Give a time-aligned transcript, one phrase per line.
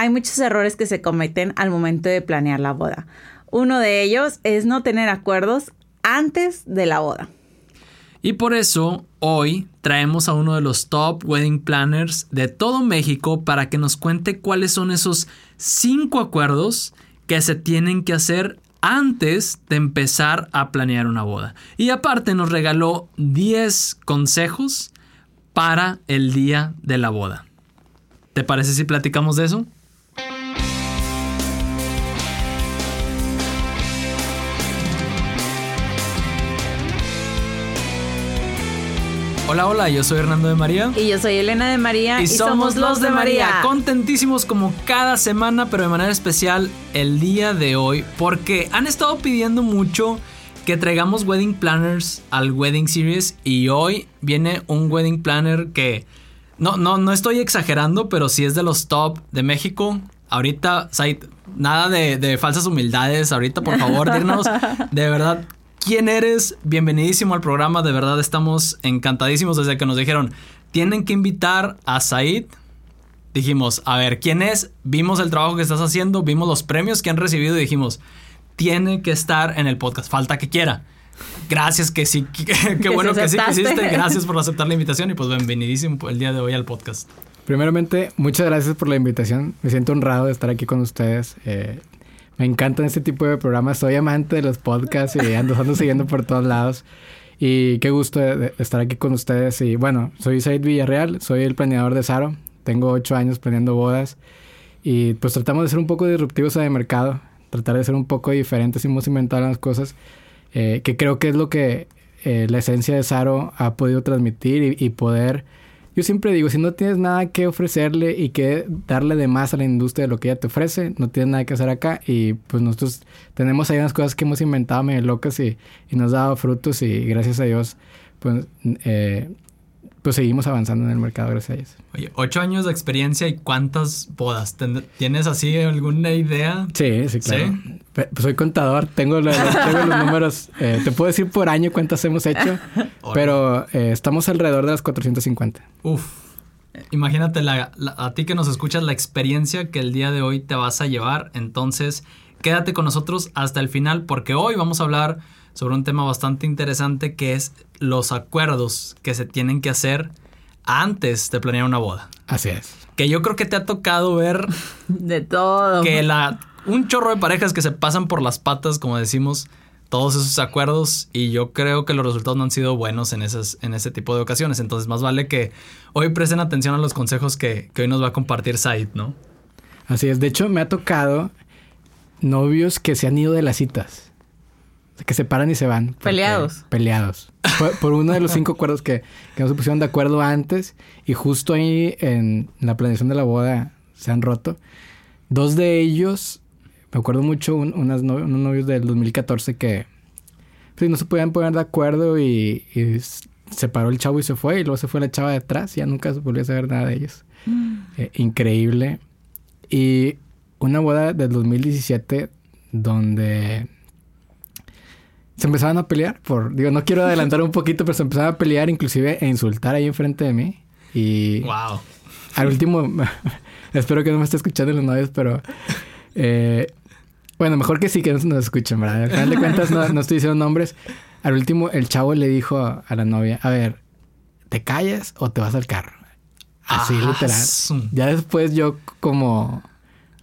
[0.00, 3.06] hay muchos errores que se cometen al momento de planear la boda.
[3.50, 7.28] Uno de ellos es no tener acuerdos antes de la boda.
[8.22, 13.44] Y por eso hoy traemos a uno de los top wedding planners de todo México
[13.44, 15.28] para que nos cuente cuáles son esos
[15.58, 16.94] cinco acuerdos
[17.26, 21.54] que se tienen que hacer antes de empezar a planear una boda.
[21.76, 24.92] Y aparte nos regaló 10 consejos
[25.52, 27.44] para el día de la boda.
[28.32, 29.66] ¿Te parece si platicamos de eso?
[39.52, 40.92] Hola, hola, yo soy Hernando de María.
[40.96, 42.22] Y yo soy Elena de María.
[42.22, 43.62] Y, somos, los de María.
[43.64, 49.18] Contentísimos como cada semana, pero de manera especial el día de hoy, porque han estado
[49.18, 50.20] pidiendo mucho
[50.64, 56.06] que traigamos wedding planners al wedding series y hoy viene un wedding planner que
[56.58, 60.00] no, no, no estoy exagerando, pero sí es de los top de México.
[60.28, 60.90] Ahorita,
[61.56, 63.32] nada de, de falsas humildades.
[63.32, 64.46] Ahorita, por favor, dirnos
[64.92, 65.44] de verdad
[65.80, 66.56] quién eres.
[66.62, 67.82] Bienvenidísimo al programa.
[67.82, 70.32] De verdad estamos encantadísimos desde que nos dijeron,
[70.70, 72.44] tienen que invitar a Said.
[73.34, 74.70] Dijimos, a ver, ¿quién es?
[74.84, 78.00] Vimos el trabajo que estás haciendo, vimos los premios que han recibido y dijimos,
[78.56, 80.10] tiene que estar en el podcast.
[80.10, 80.84] Falta que quiera.
[81.48, 82.26] Gracias que sí,
[82.82, 83.88] qué bueno que sí quisiste.
[83.88, 87.08] Gracias por aceptar la invitación y pues bienvenidísimo el día de hoy al podcast.
[87.44, 89.54] Primeramente, muchas gracias por la invitación.
[89.62, 91.36] Me siento honrado de estar aquí con ustedes.
[91.44, 91.80] Eh,
[92.40, 93.76] me encantan este tipo de programas.
[93.76, 96.86] Soy amante de los podcasts y ando, ando siguiendo por todos lados.
[97.38, 98.18] Y qué gusto
[98.58, 99.60] estar aquí con ustedes.
[99.60, 102.36] Y bueno, soy Said Villarreal, soy el planeador de Saro.
[102.64, 104.16] Tengo ocho años planeando bodas.
[104.82, 107.20] Y pues tratamos de ser un poco disruptivos en el mercado.
[107.50, 109.94] Tratar de ser un poco diferentes y hemos inventado las cosas.
[110.54, 111.88] Eh, que creo que es lo que
[112.24, 115.44] eh, la esencia de Saro ha podido transmitir y poder
[116.00, 119.58] yo siempre digo, si no tienes nada que ofrecerle y que darle de más a
[119.58, 122.00] la industria de lo que ella te ofrece, no tienes nada que hacer acá.
[122.06, 123.02] Y pues nosotros
[123.34, 125.58] tenemos ahí unas cosas que hemos inventado medio locas y,
[125.90, 127.76] nos ha dado frutos y gracias a Dios,
[128.18, 129.28] pues eh,
[130.02, 131.76] pues seguimos avanzando en el mercado gracias a ellos.
[131.94, 134.56] Oye, ocho años de experiencia y cuántas bodas.
[134.98, 136.66] ¿Tienes así alguna idea?
[136.74, 137.58] Sí, sí, claro.
[137.92, 139.36] Pues soy contador, tengo los,
[139.88, 140.50] números.
[140.60, 142.58] Eh, te puedo decir por año cuántas hemos hecho,
[143.14, 145.62] pero eh, estamos alrededor de las 450.
[145.82, 146.30] Uf.
[146.92, 150.80] Imagínate a ti que nos escuchas la experiencia que el día de hoy te vas
[150.80, 151.30] a llevar.
[151.34, 152.04] Entonces,
[152.42, 155.18] quédate con nosotros hasta el final porque hoy vamos a hablar
[155.54, 160.10] sobre un tema bastante interesante que es los acuerdos que se tienen que hacer
[160.64, 162.08] antes de planear una boda.
[162.26, 162.74] Así es.
[162.96, 164.46] Que yo creo que te ha tocado ver
[164.88, 165.82] de todo.
[165.82, 169.48] Que la un chorro de parejas que se pasan por las patas, como decimos,
[169.88, 173.58] todos esos acuerdos y yo creo que los resultados no han sido buenos en, esas,
[173.60, 174.60] en ese tipo de ocasiones.
[174.60, 175.52] Entonces, más vale que
[175.92, 179.14] hoy presten atención a los consejos que, que hoy nos va a compartir Said, ¿no?
[179.88, 180.20] Así es.
[180.20, 181.30] De hecho, me ha tocado
[182.20, 184.09] novios que se han ido de las citas
[185.06, 185.94] que se paran y se van.
[185.94, 186.64] Peleados.
[186.68, 187.32] Peleados.
[187.80, 189.02] por, uno de los cinco acuerdos que,
[189.34, 190.74] que no se pusieron de acuerdo antes
[191.06, 194.56] y justo ahí en la planeación de la boda se han roto.
[195.28, 196.40] Dos de ellos,
[196.92, 199.86] me acuerdo mucho, unas unos novios del 2014 que
[200.74, 202.64] pues, no se podían poner de acuerdo y,
[203.50, 205.80] se paró el chavo y se fue y luego se fue la chava detrás y
[205.80, 207.24] ya nunca se volvió a saber nada de ellos.
[207.46, 207.78] Mm.
[207.98, 209.00] Eh, increíble.
[209.68, 210.18] Y
[210.60, 212.30] una boda del 2017
[212.72, 213.66] donde
[215.40, 218.38] se empezaban a pelear por, digo, no quiero adelantar un poquito, pero se empezaban a
[218.38, 220.62] pelear inclusive e insultar ahí enfrente de mí.
[220.92, 221.80] Y wow.
[222.34, 222.86] al último,
[223.72, 225.40] espero que no me esté escuchando los novios, pero
[226.14, 226.66] eh,
[227.38, 229.04] bueno, mejor que sí que no nos escuchen, ¿verdad?
[229.04, 230.74] Al final de cuentas no, estoy diciendo nombres.
[231.22, 233.80] Al último, el chavo le dijo a, la novia, a ver,
[234.50, 235.92] ¿te callas o te vas al carro?
[236.64, 237.88] Así ah, literal.
[237.92, 239.62] Ya después yo como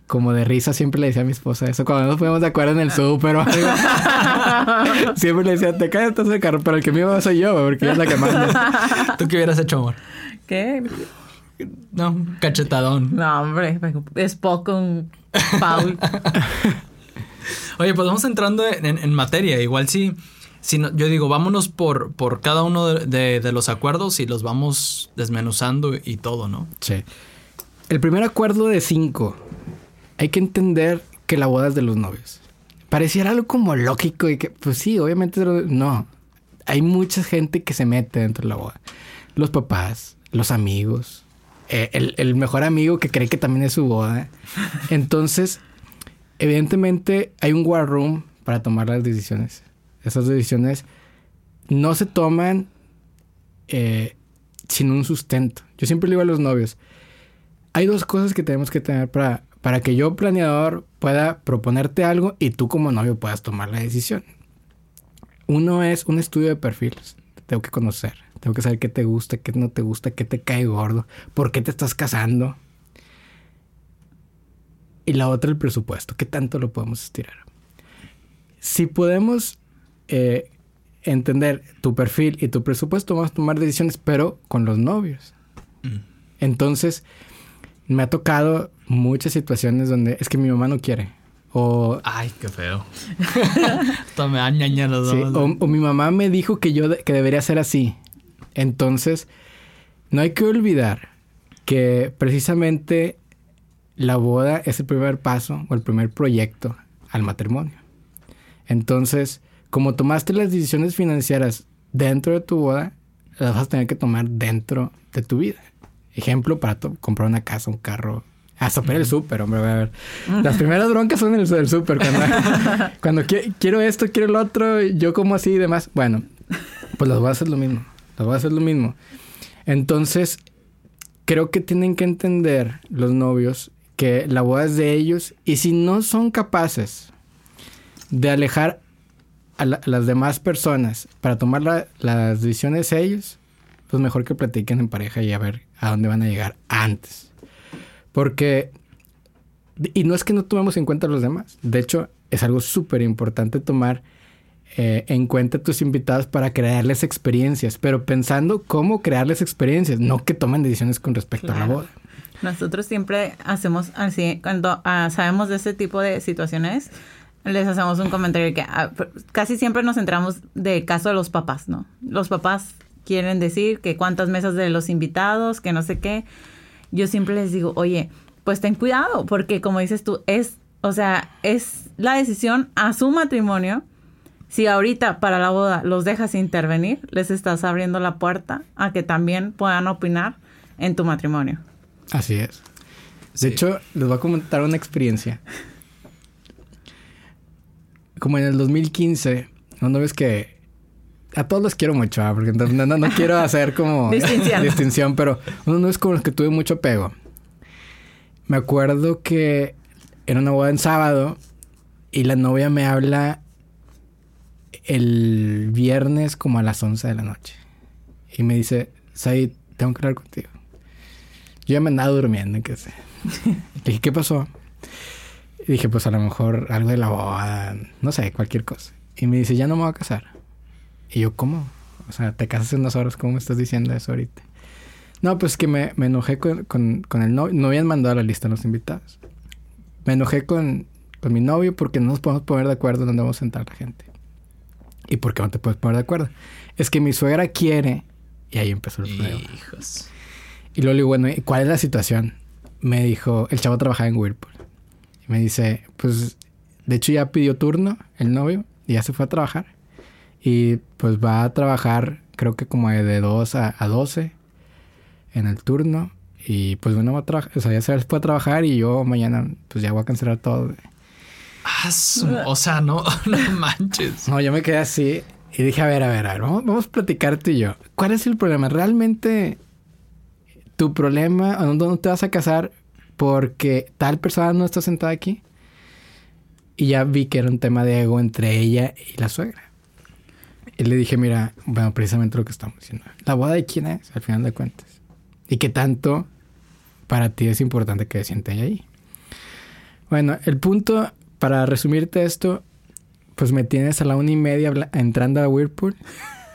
[0.08, 1.84] como de risa siempre le decía a mi esposa eso.
[1.84, 3.68] Cuando nos poníamos de acuerdo en el súper o algo.
[5.16, 7.54] siempre le decía, te caes entonces el carro, pero el que me iba soy yo,
[7.54, 9.16] porque ella es la que manda.
[9.18, 9.96] ¿Tú qué hubieras hecho, amor?
[10.48, 10.82] ¿Qué?
[11.92, 13.16] No, cachetadón.
[13.16, 13.80] No, hombre,
[14.16, 15.12] es poco un
[15.60, 16.00] Paul.
[17.80, 19.62] Oye, pues vamos entrando en, materia.
[19.62, 20.14] Igual si,
[20.62, 25.12] si yo digo, vámonos por, por cada uno de, de los acuerdos y los vamos
[25.18, 26.66] desmenuzando y todo, ¿no?
[26.80, 27.04] Sí.
[27.90, 29.36] El primer acuerdo de cinco
[30.18, 32.42] hay que entender que la boda es de los novios.
[32.90, 36.08] Pareciera algo como lógico y que, pues sí, obviamente no.
[36.66, 38.80] Hay mucha gente que se mete dentro de la boda.
[39.36, 41.24] Los papás, los amigos,
[41.70, 44.30] eh, el, mejor amigo que cree que también es su boda.
[44.90, 45.60] Entonces,
[46.40, 49.64] evidentemente hay un war room para tomar las decisiones.
[50.04, 50.86] Esas decisiones
[51.68, 52.68] no se toman
[53.68, 54.16] eh,
[54.70, 55.64] sin un sustento.
[55.78, 56.78] Yo siempre le digo a los novios,
[57.74, 62.38] hay dos cosas que tenemos que tener para para que yo, planeador, pueda proponerte algo
[62.40, 64.24] y tú como novio puedas tomar la decisión.
[65.46, 67.18] Uno es un estudio de perfiles.
[67.48, 68.14] tengo que conocer.
[68.40, 71.52] Tengo que saber qué te gusta, qué no te gusta, qué te cae gordo, por
[71.52, 72.56] qué te estás casando.
[75.06, 76.16] Y la otra, el presupuesto.
[76.16, 77.36] ¿Qué tanto lo podemos estirar?
[78.62, 79.60] Si podemos
[80.08, 80.50] eh,
[81.02, 85.34] entender tu perfil y tu presupuesto, vamos a tomar decisiones, pero con los novios.
[85.84, 85.98] Mm.
[86.40, 87.04] Entonces,
[87.88, 91.10] me ha tocado muchas situaciones donde es que mi mamá no quiere.
[91.54, 92.86] O, Ay, qué feo.
[94.30, 97.96] me los o, o, mi mamá me dijo que yo que debería ser así.
[98.54, 99.28] Entonces,
[100.10, 101.10] no hay que olvidar
[101.66, 103.18] que precisamente
[103.96, 106.76] la boda es el primer paso o el primer proyecto
[107.10, 107.74] al matrimonio.
[108.68, 112.94] Entonces, como tomaste las decisiones financieras dentro de tu boda,
[113.40, 115.62] las vas a tener que tomar dentro de tu vida.
[116.14, 118.24] Ejemplo, para comprar una casa, un carro.
[118.60, 119.60] Hasta para el súper, hombre.
[119.60, 119.92] A ver.
[120.44, 122.00] Las primeras broncas son en el, el súper.
[123.02, 123.24] Cuando,
[123.60, 125.90] quiero esto, quiero el otro, yo como así y demás.
[125.94, 126.24] Bueno,
[126.98, 127.86] pues las voy a hacer lo mismo.
[128.18, 128.96] Las voy a hacer lo mismo.
[129.66, 130.40] Entonces,
[131.26, 135.74] creo que tienen que entender los novios que la boda es de ellos y si
[135.74, 137.12] no son capaces
[138.10, 138.80] de alejar
[139.58, 143.40] a, las demás personas para tomar las decisiones ellos,
[143.90, 147.27] pues mejor que platiquen en pareja y a ver a dónde van a llegar antes.
[148.18, 148.72] Porque,
[149.94, 152.62] y no es que no tomemos en cuenta a los demás, de hecho es algo
[152.62, 154.02] súper importante tomar
[154.76, 160.26] eh, en cuenta a tus invitados para crearles experiencias, pero pensando cómo crearles experiencias, no
[160.26, 161.86] que tomen decisiones con respecto a la boda.
[162.42, 166.90] Nosotros siempre hacemos así, cuando ah, sabemos de ese tipo de situaciones,
[167.44, 168.94] les hacemos un comentario que ah,
[169.32, 171.86] casi siempre nos centramos del caso de los papás, ¿no?
[172.02, 172.74] Los papás
[173.06, 176.26] quieren decir que cuántas mesas de los invitados, que no sé qué.
[176.92, 178.10] Yo siempre les digo, oye,
[178.44, 183.12] pues ten cuidado, porque como dices tú, es, o sea, es la decisión a su
[183.12, 183.84] matrimonio.
[184.50, 189.04] Si ahorita para la boda los dejas intervenir, les estás abriendo la puerta a que
[189.04, 190.38] también puedan opinar
[190.78, 191.60] en tu matrimonio.
[192.12, 192.62] Así es.
[193.42, 195.42] De hecho, les voy a comentar una experiencia
[198.20, 199.50] como en el 2015,
[199.82, 200.57] no, ves que
[201.38, 202.34] a todos los quiero mucho, ¿ah?
[202.34, 204.10] porque no, no, quiero hacer como
[204.64, 205.16] distinción.
[205.16, 207.14] pero uno no es con los que tuve mucho pego.
[208.48, 209.76] Me acuerdo que
[210.26, 211.38] era una boda en sábado
[212.12, 213.42] y la novia me habla
[214.84, 217.54] el viernes como a las 11 de la noche.
[218.36, 220.50] Y me dice, Said, tengo que hablar contigo.
[221.68, 222.94] Yo ya me andaba durmiendo, qué sé.
[223.46, 224.48] Le dije, ¿qué pasó?
[225.68, 228.94] Y dije, pues a lo mejor algo de la boda, no sé, cualquier cosa.
[229.16, 230.37] Y me dice, ya no me voy a casar.
[231.10, 231.68] Y yo, ¿cómo?
[232.10, 234.42] O sea, te casas en unas horas, ¿cómo me estás diciendo eso ahorita?
[235.22, 237.54] No, pues que me, enojé con, con, el novio.
[237.54, 239.20] No habían mandado la lista a los invitados.
[240.06, 240.88] Me enojé con,
[241.20, 243.66] con mi novio porque no nos podemos poner de acuerdo en dónde vamos a sentar
[243.68, 244.06] la gente.
[245.10, 246.30] ¿Y por qué no te puedes poner de acuerdo?
[246.76, 248.04] Es que mi suegra quiere...
[248.52, 249.40] Y ahí empezó el problema.
[249.54, 250.10] Hijos.
[250.76, 252.36] Y luego le digo, bueno, ¿cuál es la situación?
[252.80, 254.58] Me dijo, el chavo trabajaba en Whirlpool
[255.28, 256.38] me dice, pues,
[256.86, 259.66] de hecho ya pidió turno el novio y ya se fue a trabajar.
[260.50, 264.32] Y pues va a trabajar, creo que como de 2 a, a 12
[265.34, 266.12] en el turno.
[266.48, 269.46] Y pues bueno, va a trabajar, o sea, ya se a trabajar y yo mañana
[269.68, 270.74] pues ya voy a cancelar todo.
[271.66, 271.90] Ah,
[272.46, 274.30] o sea, no, no manches.
[274.30, 276.86] No, yo me quedé así y dije, a ver, a ver, a ver, vamos, vamos
[276.86, 277.76] a platicar tú y yo.
[277.96, 278.70] ¿Cuál es el problema?
[278.70, 279.58] ¿Realmente
[280.78, 282.72] tu problema, no te vas a casar
[283.18, 285.42] porque tal persona no está sentada aquí.
[286.78, 289.67] Y ya vi que era un tema de ego entre ella y la suegra.
[290.78, 293.06] Y le dije, mira, bueno, precisamente lo que estamos diciendo.
[293.26, 294.86] La boda de quién es, al final de cuentas.
[295.50, 296.28] Y qué tanto
[297.08, 298.84] para ti es importante que se siente ahí.
[300.10, 302.64] Bueno, el punto, para resumirte esto,
[303.36, 305.96] pues me tienes a la una y media entrando a Whirlpool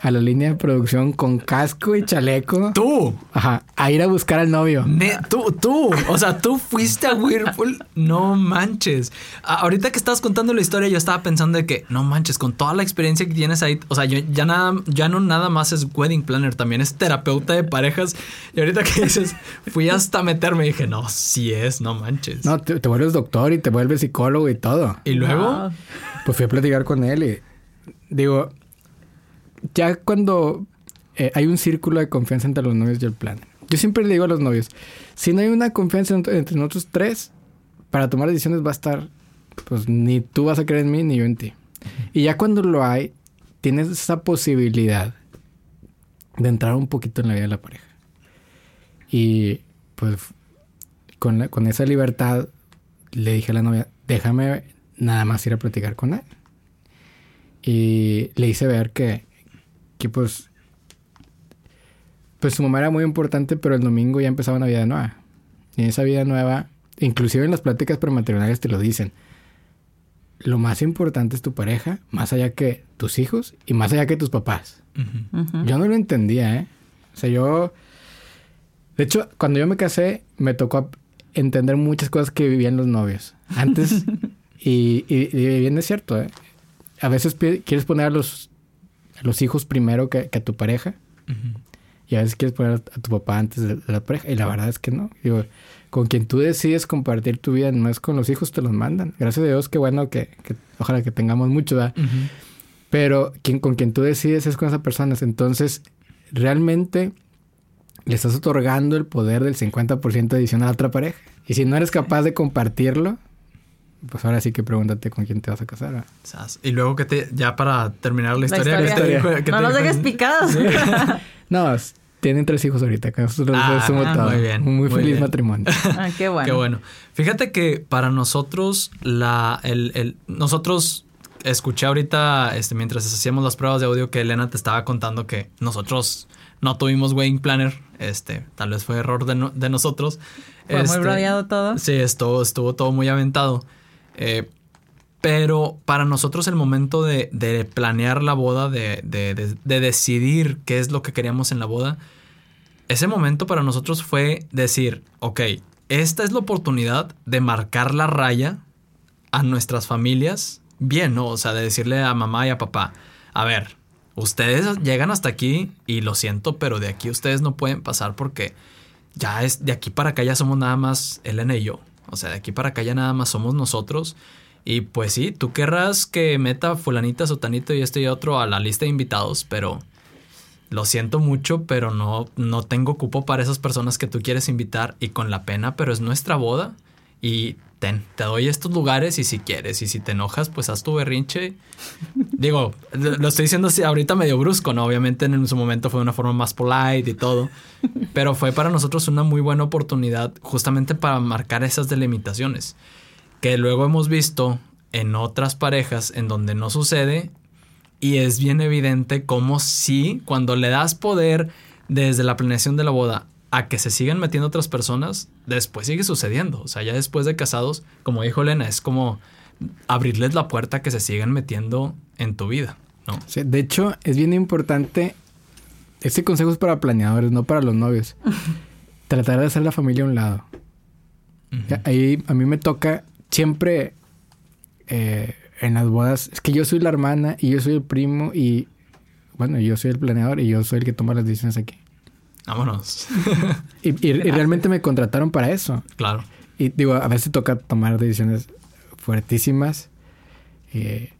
[0.03, 2.73] a la línea de producción con casco y chaleco.
[2.75, 3.15] Tú.
[3.33, 3.63] Ajá.
[3.77, 4.85] A ir a buscar al novio.
[5.29, 5.91] tú, tú.
[6.09, 7.79] O sea, tú fuiste a Whirlpool.
[7.95, 9.13] No manches.
[9.45, 12.75] ahorita que estabas contando la historia, yo estaba pensando de que, no manches, con toda
[12.75, 15.87] la experiencia que tienes ahí, o sea, yo ya nada, ya no nada más es
[15.95, 18.17] wedding planner, también es terapeuta de parejas.
[18.55, 19.37] Y ahorita que dices,
[19.71, 22.45] fui hasta meterme y dije, no, sí es, no manches.
[22.45, 24.97] No, te, vuelves doctor y te vuelves psicólogo y todo.
[25.05, 25.71] Y luego,
[26.27, 27.39] pues fui a platicar con él y
[28.11, 28.51] digo,
[29.75, 30.67] ya cuando
[31.17, 33.39] eh, hay un círculo de confianza entre los novios y el plan.
[33.69, 34.69] Yo siempre le digo a los novios,
[35.15, 37.31] si no hay una confianza entre, nosotros tres,
[37.91, 39.09] para tomar decisiones va a estar,
[39.65, 41.53] pues ni tú vas a creer en mí ni yo en ti.
[42.13, 43.13] Y ya cuando lo hay,
[43.61, 45.15] tienes esa posibilidad
[46.37, 47.85] de entrar un poquito en la vida de la pareja.
[49.11, 49.61] Y
[49.95, 50.19] pues
[51.19, 52.49] con, con esa libertad
[53.13, 54.65] le dije a la novia, déjame
[54.97, 56.23] nada más ir a platicar con él.
[57.63, 59.25] Y le hice ver que,
[60.03, 60.51] que pues,
[62.41, 65.15] pues su mamá era muy importante, pero el domingo ya empezaba una vida nueva.
[65.77, 66.67] Y en esa vida nueva,
[66.99, 69.13] inclusive en las pláticas prematrimoniales te lo dicen.
[70.41, 74.17] Lo más importante es tu pareja, más allá que tus hijos y más allá que
[74.17, 74.83] tus papás.
[75.67, 76.67] Yo no lo entendía, ¿eh?
[77.15, 77.73] O sea, yo...
[78.97, 80.91] De hecho, cuando yo me casé, me tocó
[81.33, 83.37] entender muchas cosas que vivían los novios.
[83.55, 84.05] Antes,
[84.59, 86.27] y, y, bien es cierto, ¿eh?
[87.01, 88.51] A veces quieres poner a los,
[89.23, 90.95] los hijos primero que, a tu pareja.
[92.09, 94.31] Y a veces quieres poner a tu papá antes de, la pareja.
[94.31, 95.11] Y la verdad es que no.
[95.23, 95.45] Digo,
[95.89, 99.15] con quien tú decides compartir tu vida no es con los hijos, te los mandan.
[99.19, 100.29] Gracias a Dios, qué bueno que,
[100.79, 101.95] ojalá que tengamos mucho, ¿verdad?
[102.91, 105.23] Pero quien, con quien tú decides es con esas personas.
[105.23, 105.83] Entonces,
[106.33, 107.13] realmente
[108.05, 111.19] le estás otorgando el poder del 50% de edición a otra pareja.
[111.47, 113.19] Y si no eres capaz de compartirlo,
[114.09, 116.05] pues ahora sí que pregúntate con quién te vas a casar.
[116.63, 118.81] Y luego que te, ya para terminar la historia,
[119.51, 120.57] no los dejes picados.
[121.49, 121.77] no,
[122.21, 124.31] tienen tres hijos ahorita, que nosotros ah, todo.
[124.31, 124.67] Muy bien.
[124.67, 125.67] Un muy, feliz matrimonio.
[125.99, 126.47] Ah, qué bueno.
[126.47, 126.81] Qué bueno.
[127.15, 131.05] Fíjate que para nosotros, la, el, el, nosotros
[131.45, 135.51] escuché ahorita, este, mientras hacíamos las pruebas de audio, que Elena te estaba contando que
[135.59, 136.29] nosotros
[136.61, 137.81] no tuvimos wedding planner.
[137.99, 140.21] Este, tal vez fue error de, de nosotros.
[140.67, 141.79] Fue muy este, rodeado todo.
[141.79, 143.65] Sí, estuvo, estuvo todo muy aventado.
[144.17, 144.49] Eh,
[145.21, 150.91] pero para nosotros el momento de, planear la boda, de, de, de, decidir qué es
[150.91, 151.99] lo que queríamos en la boda,
[152.89, 155.41] ese momento para nosotros fue decir, ok,
[155.89, 158.59] esta es la oportunidad de marcar la raya
[159.31, 161.27] a nuestras familias bien, ¿no?
[161.27, 162.93] O sea, de decirle a mamá y a papá,
[163.33, 163.77] a ver,
[164.15, 168.55] ustedes llegan hasta aquí y lo siento, pero de aquí ustedes no pueden pasar porque
[169.15, 171.81] ya es de aquí para acá ya somos nada más Elena y yo.
[172.11, 174.17] O sea, de aquí para acá ya nada más somos nosotros.
[174.65, 178.61] Y pues sí, tú querrás que meta fulanita, sotanito y esto y otro a la
[178.61, 179.81] lista de invitados, pero
[180.71, 184.97] lo siento mucho, pero no, no tengo cupo para esas personas que tú quieres invitar
[185.01, 186.75] y con la pena, pero es nuestra boda
[187.21, 187.57] y
[188.15, 191.55] te doy estos lugares y si quieres, y si te enojas, pues haz tu berrinche.
[192.15, 194.85] Digo, lo estoy diciendo así ahorita medio brusco, ¿no?
[194.85, 197.51] Obviamente en su momento fue de una forma más polite y todo,
[198.13, 202.77] pero fue para nosotros una muy buena oportunidad justamente para marcar esas delimitaciones,
[203.41, 204.61] que luego hemos visto
[204.93, 207.31] en otras parejas en donde no sucede
[207.99, 211.49] y es bien evidente como si cuando le das poder
[211.89, 216.05] desde la planeación de la boda a que se sigan metiendo otras personas, después sigue
[216.05, 216.63] sucediendo.
[216.63, 219.21] O sea, ya después de casados, como dijo Elena, es como
[219.87, 223.19] abrirles la puerta a que se sigan metiendo en tu vida, ¿no?
[223.45, 225.15] de hecho, es bien importante.
[226.01, 228.17] Este consejo es para planeadores, no para los novios.
[229.09, 230.45] Tratar de hacer la familia a un lado.
[231.85, 233.93] Ahí a mí me toca siempre
[234.87, 236.31] eh, en las bodas.
[236.33, 238.69] Es que yo soy la hermana y yo soy el primo y
[239.37, 241.82] bueno, yo soy el planeador y yo soy el que toma las decisiones aquí.
[242.47, 243.07] Vámonos.
[243.83, 245.83] y, realmente me contrataron para eso.
[245.97, 246.25] Claro.
[246.59, 248.49] Y digo, a veces toca tomar decisiones
[248.97, 249.89] fuertísimas.
[250.73, 251.13] Eh,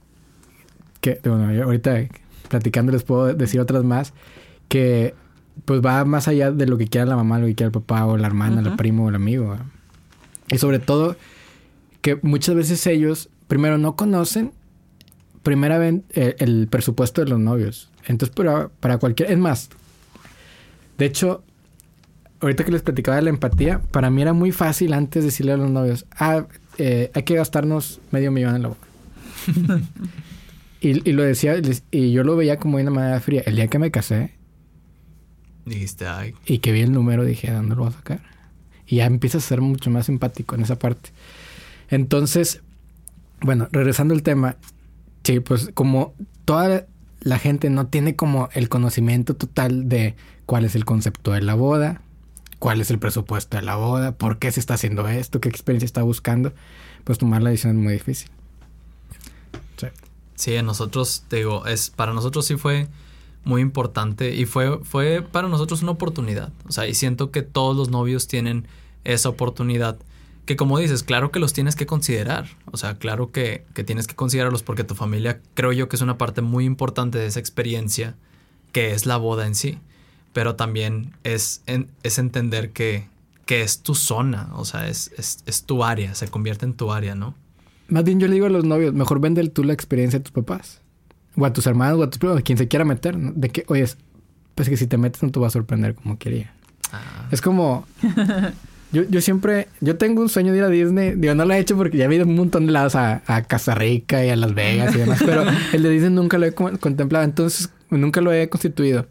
[1.01, 2.09] que, bueno, ahorita
[2.49, 4.13] platicando les puedo decir otras más.
[4.69, 5.15] Que
[5.65, 8.07] pues va más allá de lo que quiera la mamá, lo que quiera el papá
[8.07, 9.57] o la hermana, el primo o el amigo.
[10.49, 11.17] Y sobre todo
[12.01, 14.53] que muchas veces ellos primero no conocen
[15.43, 17.91] primeramente eh, el, presupuesto de los novios.
[18.07, 19.31] Entonces, para, para cualquier...
[19.31, 19.71] Es más,
[20.99, 21.45] de hecho,
[22.41, 25.57] ahorita que les platicaba de la empatía, para mí era muy fácil antes decirle a
[25.57, 26.47] los novios, ah,
[26.79, 28.87] eh, hay que gastarnos medio millón en la boca.
[30.81, 33.43] y, lo decía, y yo lo veía como de una manera fría.
[33.47, 34.33] El día que me casé,
[35.65, 36.35] dijiste, ay.
[36.47, 38.23] Y que vi el número, dije, ¿a dónde lo voy a sacar?
[38.87, 41.11] Y ya empiezas a ser mucho más empático en esa parte.
[41.89, 42.63] Entonces,
[43.41, 44.57] bueno, regresando al tema,
[45.25, 46.87] sí, pues como toda
[47.23, 51.55] la gente no tiene como el conocimiento total de cuál es el concepto de la
[51.55, 52.03] boda,
[52.59, 55.87] cuál es el presupuesto de la boda, por qué se está haciendo esto, qué experiencia
[55.87, 56.53] está buscando,
[57.05, 58.31] pues tomar la decisión es muy difícil.
[60.35, 62.89] Sí, a nosotros, te digo, es, para nosotros sí fue
[63.45, 66.53] muy importante y fue, fue para nosotros una oportunidad.
[66.67, 68.67] O sea, y siento que todos los novios tienen
[69.05, 69.99] esa oportunidad
[70.45, 72.47] que como dices, claro que los tienes que considerar.
[72.71, 76.03] O sea, claro que, que, tienes que considerarlos porque tu familia creo yo que es
[76.03, 78.17] una parte muy importante de esa experiencia
[78.73, 79.79] que es la boda en sí.
[80.33, 81.63] Pero también es,
[82.03, 83.07] es entender que,
[83.45, 86.91] que, es tu zona, o sea, es, es, es, tu área, se convierte en tu
[86.91, 87.35] área, ¿no?
[87.89, 90.33] Más bien yo le digo a los novios, mejor vende tú la experiencia de tus
[90.33, 90.81] papás.
[91.37, 93.17] O a tus hermanos, o a tus primos, a quien se quiera meter.
[93.17, 93.87] De que, oye,
[94.55, 96.55] pues que si te metes no te va a sorprender como quería.
[96.93, 97.29] Ah.
[97.31, 97.87] Es como...
[98.93, 101.15] Yo, yo siempre, yo tengo un sueño de ir a Disney.
[101.17, 103.43] Digo, no lo he hecho porque ya he ido un montón de lados a, a
[103.45, 105.23] Costa Rica y a Las Vegas y demás.
[105.25, 107.25] pero el de Disney nunca lo he contemplado.
[107.25, 109.07] Entonces, nunca lo he constituido.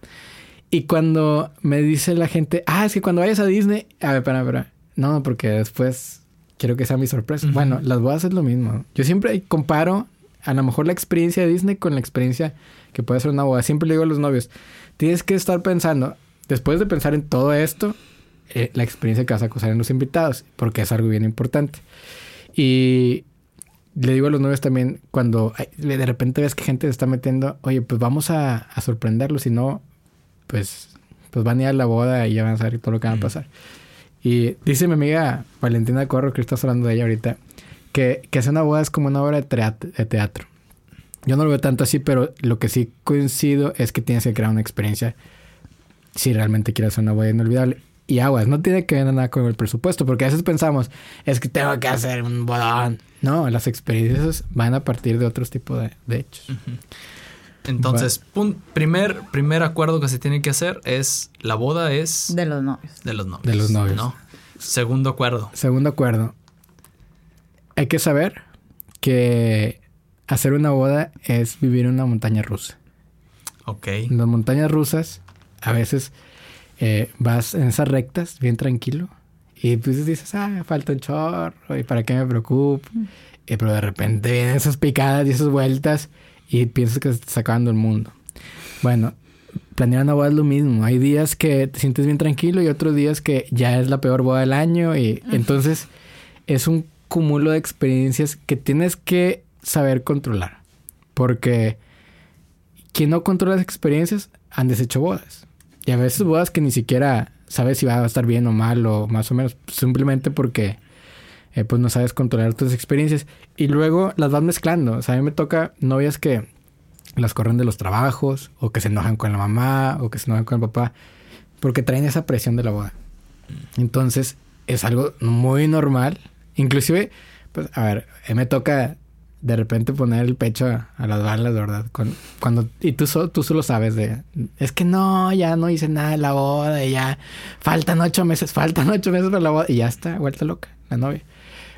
[0.70, 4.18] Y cuando me dice la gente, ah, es que cuando vayas a Disney, a ver,
[4.18, 4.72] espera, espera.
[4.96, 6.22] No, porque después
[6.58, 7.48] quiero que sea mi sorpresa.
[7.52, 8.86] Bueno, las bodas es lo mismo.
[8.96, 10.08] Yo siempre comparo
[10.44, 12.54] a lo mejor la experiencia de Disney con la experiencia
[12.94, 13.64] que puede ser una boda.
[13.64, 14.50] Siempre le digo a los novios,
[14.98, 16.16] tienes que estar pensando,
[16.48, 17.96] después de pensar en todo esto,
[18.54, 21.80] eh, la experiencia que vas a causar en los invitados, porque es algo bien importante.
[22.56, 23.24] Y
[23.96, 27.58] le digo a los novios también, cuando de repente ves que gente se está metiendo,
[27.62, 29.82] oye, pues vamos a, a sorprenderlos, si no,
[30.48, 30.90] pues,
[31.32, 33.08] pues van a ir a la boda y ya van a saber todo lo que
[33.08, 33.48] va a pasar.
[34.24, 37.38] Y dice mi amiga Valentina Corro, que estás hablando de ella ahorita,
[37.92, 40.48] que, que hacer una boda es como una obra de teatro.
[41.26, 44.34] Yo no lo veo tanto así, pero lo que sí coincido es que tienes que
[44.34, 45.16] crear una experiencia
[46.16, 47.78] si realmente quieres hacer una boda inolvidable.
[48.12, 50.92] Y aguas, no tiene que ver nada con el presupuesto, porque a veces pensamos,
[51.24, 53.02] es que tengo que hacer un bodón.
[53.22, 56.46] No, las experiencias van a partir de otros tipos de, hechos.
[57.64, 58.22] Entonces,
[58.74, 62.36] primer, primer acuerdo que se tiene que hacer es la boda es...
[62.36, 63.02] De los novios.
[63.06, 63.46] De los novios.
[63.46, 63.96] De los novios.
[63.96, 64.14] ¿no?
[64.60, 65.50] Segundo acuerdo.
[65.54, 66.36] Segundo acuerdo.
[67.78, 68.42] Hay que saber
[69.00, 69.80] que
[70.28, 72.78] hacer una boda es vivir en una montaña rusa.
[73.64, 73.88] Ok.
[73.88, 75.22] En las montañas rusas,
[75.62, 76.12] a veces
[76.82, 79.08] eh, vas en esas rectas bien tranquilo
[79.62, 82.82] y pues dices, ah, falta un chorro, ¿y para qué me preocupo?
[82.92, 83.06] Mm.
[83.46, 86.10] pero de repente vienen esas picadas y esas vueltas
[86.50, 88.12] y piensas que se está acabando el mundo.
[88.82, 89.14] Bueno,
[89.76, 90.84] planear una boda es lo mismo.
[90.84, 94.24] Hay días que te sientes bien tranquilo y otros días que ya es la peor
[94.24, 95.88] boda del año y entonces
[96.48, 100.62] es un cúmulo de experiencias que tienes que saber controlar.
[101.14, 101.78] Porque
[102.92, 105.46] quien no controla las experiencias han deshecho bodas.
[105.86, 108.86] Y a veces bodas que ni siquiera sabes si va a estar bien o mal
[108.86, 110.78] o más o menos, simplemente porque
[111.54, 113.28] eh, pues no sabes controlar tus experiencias.
[113.58, 114.94] Y luego las vas mezclando.
[114.94, 116.48] O sea, a mí me toca novias que
[117.16, 120.30] las corren de los trabajos o que se enojan con la mamá o que se
[120.30, 120.94] enojan con el papá
[121.60, 122.94] porque traen esa presión de la boda.
[123.78, 126.20] Entonces es algo muy normal.
[126.56, 127.12] Inclusive,
[127.52, 128.98] pues a ver, mí me toca
[129.42, 131.86] de repente poner el pecho a, las balas, ¿verdad?
[132.40, 134.22] Cuando, y tú, tú solo sabes de,
[134.58, 137.18] es que no, ya no hice nada de la boda, y ya
[137.60, 140.98] faltan ocho meses, faltan ocho meses para la boda, y ya está, vuelta loca la
[140.98, 141.24] novia.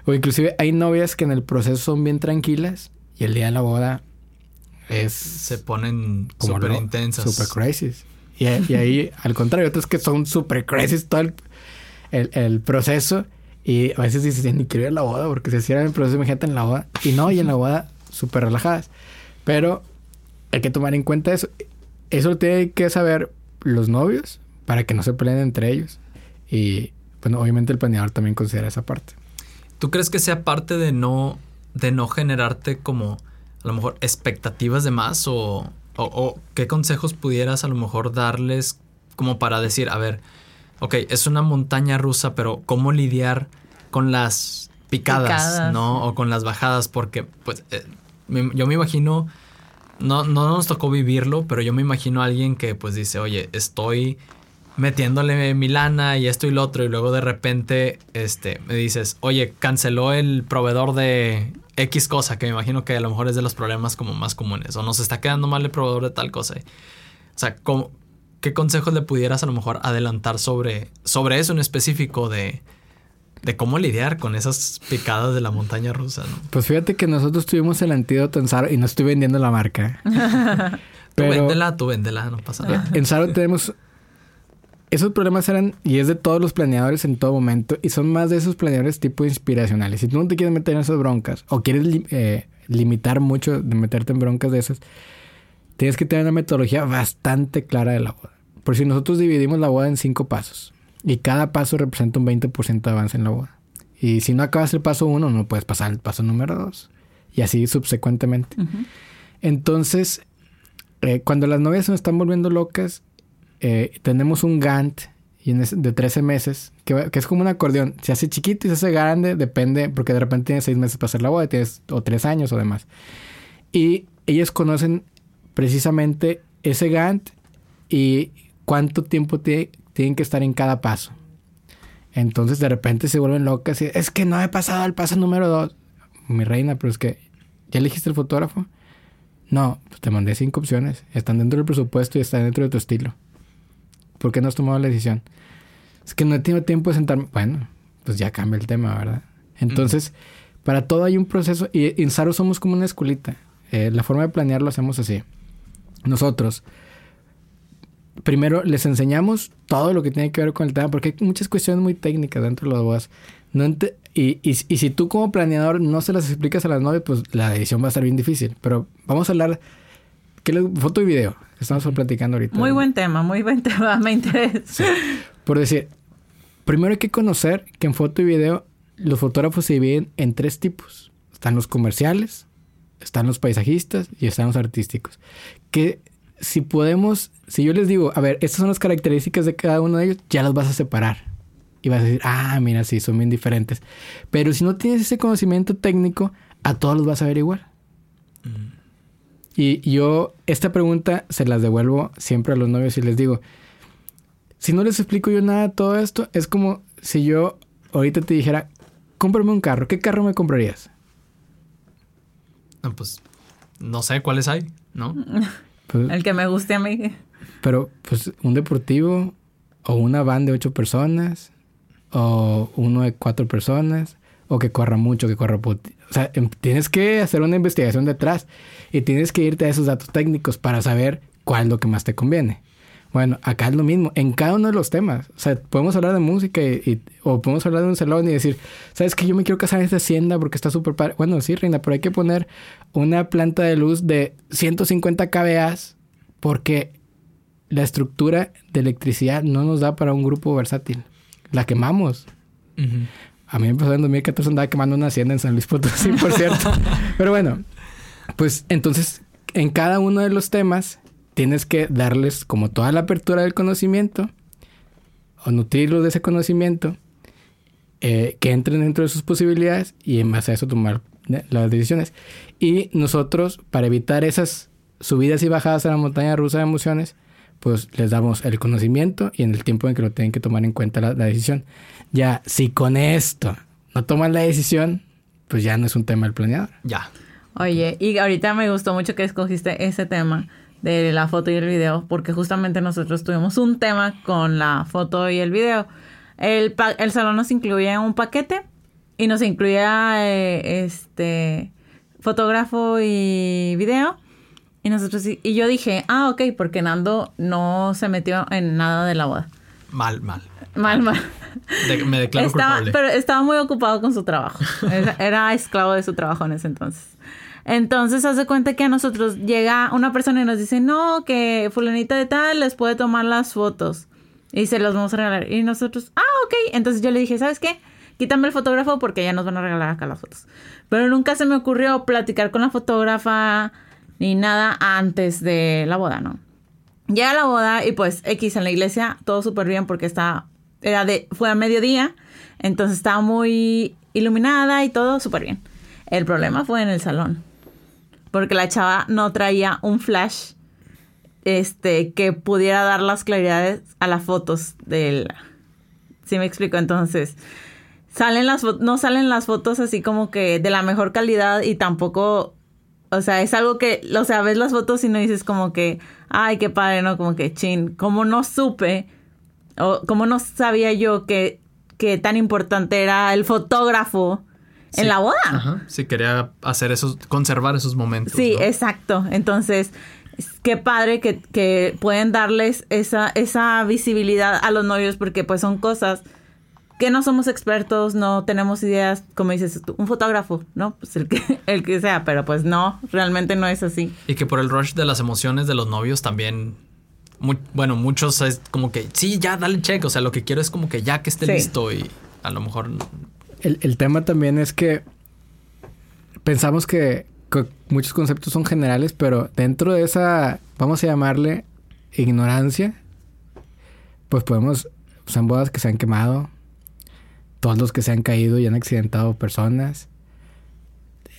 [0.05, 3.51] O inclusive hay novias que en el proceso son bien tranquilas y el día de
[3.51, 4.03] la boda
[4.89, 5.13] es...
[5.13, 7.33] Se ponen súper intensas.
[7.33, 8.03] Súper crisis.
[8.37, 11.33] Y, ahí, al contrario, otros que son súper crisis todo el,
[12.11, 13.25] el proceso
[13.63, 16.21] y a veces dicen, ni quiero ir a la boda porque se cierran el proceso
[16.23, 16.87] gente en la boda.
[17.03, 18.89] Y no, y en la boda súper relajadas.
[19.45, 19.83] Pero
[20.51, 21.47] hay que tomar en cuenta eso.
[22.09, 25.99] Eso lo tienen que saber los novios para que no se peleen entre ellos.
[26.49, 29.13] Y bueno, obviamente el planeador también considera esa parte.
[29.79, 31.39] ¿Tú crees que sea parte de no,
[31.73, 33.17] de no generarte como
[33.63, 38.13] a lo mejor expectativas de más o, o, o qué consejos pudieras a lo mejor
[38.13, 38.77] darles
[39.15, 40.19] como para decir, a ver,
[40.83, 43.47] ok, es una montaña rusa, pero ¿cómo lidiar
[43.89, 46.03] con las picadas, ¿no?
[46.03, 47.85] O con las bajadas, porque pues eh,
[48.27, 49.27] yo me imagino,
[49.99, 53.47] no, no nos tocó vivirlo, pero yo me imagino a alguien que pues dice, oye,
[53.53, 54.17] estoy
[54.75, 59.15] metiéndole mi lana y esto y lo otro y luego de repente este me dices,
[59.21, 63.35] "Oye, canceló el proveedor de X cosa", que me imagino que a lo mejor es
[63.35, 66.31] de los problemas como más comunes o nos está quedando mal el proveedor de tal
[66.31, 66.55] cosa.
[66.55, 67.91] O sea, ¿cómo,
[68.43, 72.61] ¿qué consejos le pudieras a lo mejor adelantar sobre, sobre eso en específico de,
[73.41, 76.23] de cómo lidiar con esas picadas de la montaña rusa?
[76.29, 76.35] ¿no?
[76.49, 80.01] Pues fíjate que nosotros tuvimos el antídoto en Saro y no estoy vendiendo la marca.
[81.15, 82.85] tú véndela, tú véndela, no pasa nada.
[82.93, 83.73] En Saro tenemos...
[84.91, 88.29] Esos problemas eran, y es de todos los planeadores en todo momento, y son más
[88.29, 90.01] de esos planeadores tipo inspiracionales.
[90.01, 93.75] Si tú no te quieres meter en esas broncas, o quieres eh, limitar mucho de
[93.75, 94.81] meterte en broncas de esas,
[95.77, 98.33] tienes que tener una metodología bastante clara de la boda.
[98.63, 102.81] Por si nosotros dividimos la boda en cinco pasos y cada paso representa un 20%
[102.81, 103.57] de avance en la boda.
[103.99, 106.89] Y si no acabas el paso uno, no puedes pasar el paso número dos.
[107.31, 108.57] Y así subsecuentemente.
[109.41, 110.21] Entonces,
[111.01, 113.03] eh, cuando las novias nos están volviendo locas,
[113.59, 115.03] eh, tenemos un Gantt
[115.45, 117.95] de 13 meses, que, es como un acordeón.
[118.01, 121.07] Se hace chiquito y se hace grande, depende, porque de repente tienes 6 meses para
[121.07, 122.87] hacer la boda, tienes o 3 años o demás.
[123.73, 125.03] Y ellos conocen
[125.53, 127.29] precisamente ese Gantt
[127.89, 128.31] y
[128.65, 131.11] cuánto tiempo tienen que estar en cada paso.
[132.13, 135.47] Entonces de repente se vuelven locas y es que no he pasado al paso número
[135.47, 135.75] dos.
[136.27, 137.19] Mi reina, pero es que
[137.71, 138.65] ¿ya elegiste el fotógrafo?
[139.49, 141.03] No, pues te mandé cinco opciones.
[141.13, 143.13] Están dentro del presupuesto y están dentro de tu estilo.
[144.17, 145.21] ¿Por qué no has tomado la decisión?
[146.05, 147.27] Es que no he tenido tiempo de sentarme.
[147.33, 147.67] Bueno,
[148.03, 149.23] pues ya cambia el tema, ¿verdad?
[149.59, 150.13] Entonces,
[150.63, 153.35] para todo hay un proceso y en Saro somos como una escuelita.
[153.71, 155.23] Eh, la forma de planear lo hacemos así.
[156.05, 156.63] Nosotros,
[158.23, 161.47] primero les enseñamos todo lo que tiene que ver con el tema, porque hay muchas
[161.47, 163.09] cuestiones muy técnicas dentro de las bodas.
[163.51, 163.65] No
[164.15, 167.55] y, y, si tú como planeador no se las explicas a las novias, pues la
[167.55, 168.55] edición va a estar bien difícil.
[168.61, 169.59] Pero vamos a hablar,
[170.43, 171.35] ¿qué foto y video?
[171.59, 172.57] Estamos platicando ahorita.
[172.57, 174.85] Muy buen tema, muy buen tema, me interesa.
[175.43, 175.87] Por decir,
[176.65, 178.65] primero hay que conocer que en foto y video
[178.97, 181.11] los fotógrafos se dividen en tres tipos.
[181.31, 182.47] Están los comerciales,
[183.01, 185.19] están los paisajistas y están los artísticos.
[185.73, 185.99] Que
[186.39, 189.97] si podemos, si yo les digo, a ver, estas son las características de cada uno
[189.97, 191.33] de ellos, ya las vas a separar.
[191.81, 193.81] Y vas a decir, ah, mira, sí, son bien diferentes.
[194.29, 196.31] Pero si no tienes ese conocimiento técnico,
[196.61, 197.65] a todos los vas a ver igual.
[198.43, 198.73] Mm.
[199.55, 203.41] Y yo esta pregunta se las devuelvo siempre a los novios y les digo,
[204.57, 207.59] si no les explico yo nada de todo esto, es como si yo
[207.91, 208.69] ahorita te dijera,
[209.17, 210.89] cómprame un carro, ¿qué carro me comprarías?
[212.81, 213.21] No, pues
[213.79, 215.15] no sé cuáles hay, ¿no?
[215.87, 217.13] Pues, el que me guste a mí.
[217.61, 219.33] Pero, pues, un deportivo
[219.83, 221.51] o una van de ocho personas
[222.11, 225.59] o uno de cuatro personas o que corra mucho, que corra...
[225.63, 225.77] O
[226.09, 228.47] sea, em, tienes que hacer una investigación detrás
[228.91, 232.03] y tienes que irte a esos datos técnicos para saber cuál es lo que más
[232.03, 232.61] te conviene.
[233.13, 235.29] Bueno, acá es lo mismo, en cada uno de los temas.
[235.29, 238.57] O sea, podemos hablar de música y, o podemos hablar de un salón y decir,
[238.93, 241.13] ¿sabes que yo me quiero casar en esta hacienda porque está súper padre?
[241.15, 242.47] Bueno, sí, Reina, pero hay que poner
[242.91, 245.75] una planta de luz de 150 kVA
[246.39, 246.91] porque
[247.69, 251.03] la estructura de electricidad no nos da para un grupo versátil.
[251.51, 252.25] La quemamos.
[253.45, 256.33] A mí me pasó en 2014 andaba quemando una hacienda en San Luis Potosí, por
[256.33, 256.71] cierto.
[257.19, 257.63] pero bueno,
[258.35, 259.21] pues entonces
[259.53, 260.99] en cada uno de los temas
[261.33, 264.29] tienes que darles como toda la apertura del conocimiento
[265.45, 266.97] o nutrirlos de ese conocimiento,
[268.01, 272.13] eh, que entren dentro de sus posibilidades y en base a eso tomar las decisiones.
[272.59, 274.69] Y nosotros, para evitar esas
[274.99, 277.15] subidas y bajadas a la montaña rusa de emociones,
[277.59, 280.65] pues les damos el conocimiento y en el tiempo en que lo tienen que tomar
[280.65, 281.63] en cuenta la, la decisión.
[282.11, 283.55] Ya, si con esto
[283.95, 285.01] no toman la decisión,
[285.47, 286.69] pues ya no es un tema del planeador.
[286.83, 287.09] Ya.
[287.55, 290.49] Oye, y ahorita me gustó mucho que escogiste ese tema
[290.83, 295.29] de la foto y el video, porque justamente nosotros tuvimos un tema con la foto
[295.29, 295.87] y el video.
[296.37, 298.63] El, el salón nos incluía un paquete
[299.17, 301.71] y nos incluía eh, este
[302.19, 304.17] fotógrafo y video.
[304.83, 309.15] Y nosotros y yo dije, ah, ok, porque Nando no se metió en nada de
[309.15, 309.47] la boda.
[309.89, 310.41] Mal, mal.
[310.75, 311.21] Mal, mal.
[312.05, 312.91] me declaro culpable.
[312.91, 314.59] Pero estaba muy ocupado con su trabajo.
[315.17, 317.15] era esclavo de su trabajo en ese entonces.
[317.65, 322.15] Entonces, hace cuenta que a nosotros llega una persona y nos dice, no, que fulanita
[322.15, 324.07] de tal les puede tomar las fotos
[324.51, 325.51] y se las vamos a regalar.
[325.51, 326.53] Y nosotros, ah, ok.
[326.73, 327.79] Entonces yo le dije, ¿sabes qué?
[328.17, 330.45] Quítame el fotógrafo porque ya nos van a regalar acá las fotos.
[330.89, 333.71] Pero nunca se me ocurrió platicar con la fotógrafa
[334.19, 336.37] ni nada antes de la boda, ¿no?
[337.07, 340.45] Llega la boda y pues X en la iglesia, todo súper bien porque está,
[340.81, 342.15] era de, fue a mediodía,
[342.59, 345.61] entonces estaba muy iluminada y todo súper bien.
[346.07, 347.43] El problema fue en el salón
[348.33, 350.53] porque la chava no traía un flash
[351.43, 355.27] este que pudiera dar las claridades a las fotos del
[356.25, 356.77] ¿Sí me explico?
[356.77, 357.35] Entonces,
[358.09, 362.55] salen las no salen las fotos así como que de la mejor calidad y tampoco
[363.11, 365.99] o sea, es algo que, o sea, ves las fotos y no dices como que,
[366.29, 367.15] ay, qué padre, ¿no?
[367.17, 369.07] Como que, chin, como no supe,
[369.77, 371.61] o como no sabía yo que,
[371.99, 374.43] que tan importante era el fotógrafo
[374.95, 375.35] en la boda.
[375.45, 375.81] Ajá.
[375.87, 378.33] Sí, quería hacer esos, conservar esos momentos.
[378.33, 379.25] Sí, exacto.
[379.31, 379.91] Entonces,
[380.61, 385.77] qué padre que, que, pueden darles esa, esa visibilidad a los novios porque pues son
[385.77, 386.23] cosas
[386.99, 390.95] que no somos expertos, no tenemos ideas, como dices un fotógrafo, ¿no?
[390.95, 394.13] Pues el que, el que sea, pero pues no, realmente no es así.
[394.27, 396.75] Y que por el rush de las emociones de los novios también,
[397.73, 400.71] bueno, muchos es como que, sí, ya, dale check, o sea, lo que quiero es
[400.71, 402.09] como que ya que esté listo y
[402.41, 402.89] a lo mejor
[403.63, 405.01] el, tema también es que
[406.43, 407.25] pensamos que,
[407.89, 411.65] muchos conceptos son generales, pero dentro de esa, vamos a llamarle
[412.11, 412.95] ignorancia,
[414.29, 414.89] pues podemos,
[415.27, 416.49] son bodas que se han quemado,
[417.59, 420.07] todos los que se han caído y han accidentado personas.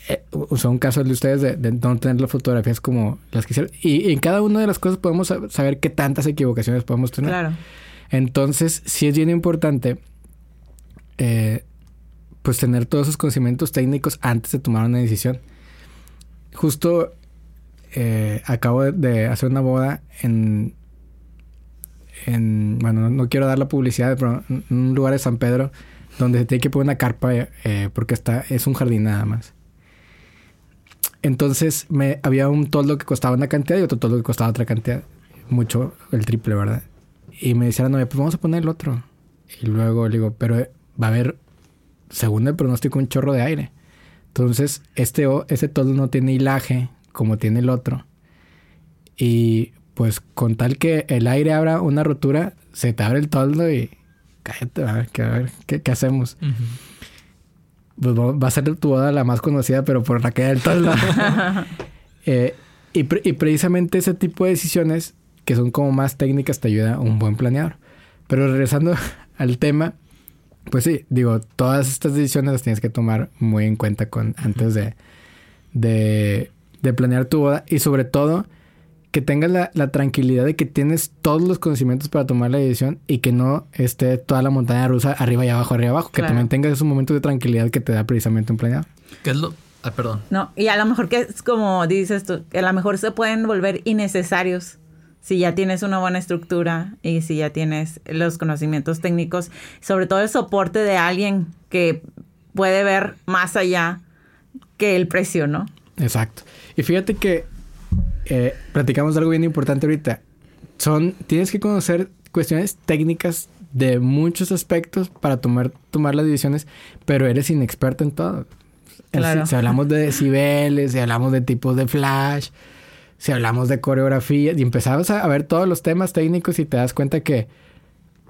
[0.08, 0.22] Eh,
[0.56, 3.72] son casos de ustedes de, no tener las fotografías como las que hicieron.
[3.82, 7.30] Y, en cada una de las cosas podemos saber qué tantas equivocaciones podemos tener.
[7.30, 7.56] Claro.
[8.10, 9.98] Entonces, sí es bien importante
[11.18, 11.64] eh,
[12.44, 15.40] pues tener todos esos conocimientos técnicos antes de tomar una decisión.
[16.52, 17.14] Justo
[17.94, 20.74] eh, acabo de hacer una boda en,
[22.26, 25.72] en bueno, no quiero dar la publicidad, pero en un lugar de San Pedro
[26.18, 29.54] donde se tiene que poner una carpa eh, porque está, es un jardín nada más.
[31.22, 34.66] Entonces me, había un toldo que costaba una cantidad y otro toldo que costaba otra
[34.66, 35.02] cantidad.
[35.48, 36.82] Mucho, el triple, ¿verdad?
[37.40, 39.02] Y me decía la novia, pues vamos a poner el otro.
[39.62, 40.56] Y luego le digo, pero
[41.02, 41.38] va a haber,
[42.10, 43.72] según el pronóstico, un chorro de aire.
[44.28, 48.04] Entonces, este, ese toldo no tiene hilaje como tiene el otro.
[49.16, 53.70] Y pues con tal que el aire abra una rotura, se te abre el toldo
[53.70, 53.90] y
[54.42, 56.36] cállate, a ver, a ver ¿qué, hacemos?
[58.00, 60.92] Pues va a ser tu boda la más conocida, pero por la caída del toldo.
[62.26, 62.54] Eh,
[62.94, 65.12] y, y, precisamente ese tipo de decisiones,
[65.44, 67.76] que son como más técnicas, te ayuda a un buen planeador.
[68.28, 68.94] Pero regresando
[69.36, 69.92] al tema,
[70.70, 74.74] pues sí, digo, todas estas decisiones las tienes que tomar muy en cuenta con, antes
[74.74, 74.94] de,
[75.72, 76.50] de,
[76.82, 77.64] de planear tu boda.
[77.68, 78.46] Y sobre todo,
[79.14, 83.18] que tengas la, tranquilidad de que tienes todos los conocimientos para tomar la decisión y
[83.18, 86.10] que no esté toda la montaña rusa arriba y abajo, arriba y abajo.
[86.10, 88.86] Que también tengas esos momentos de tranquilidad que te da precisamente un planeado.
[89.22, 89.54] ¿Qué es lo...?
[89.84, 90.22] Ah, perdón.
[90.30, 93.10] No, y a lo mejor que es como dices tú, que a lo mejor se
[93.10, 94.78] pueden volver innecesarios
[95.24, 100.20] si ya tienes una buena estructura y si ya tienes los conocimientos técnicos, sobre todo
[100.20, 102.02] el soporte de alguien que
[102.54, 104.02] puede ver más allá
[104.76, 105.64] que el precio, ¿no?
[105.96, 106.42] Exacto.
[106.76, 107.46] Y fíjate que
[108.26, 110.20] eh, platicamos de algo bien importante ahorita.
[110.76, 116.66] Son, tienes que conocer cuestiones técnicas de muchos aspectos para tomar, tomar las decisiones,
[117.06, 118.46] pero eres inexperto en todo.
[119.46, 122.50] Si, hablamos de decibeles, si hablamos de tipos de flash,
[123.24, 126.92] si hablamos de coreografía, y empezamos a, ver todos los temas técnicos y te das
[126.92, 127.48] cuenta que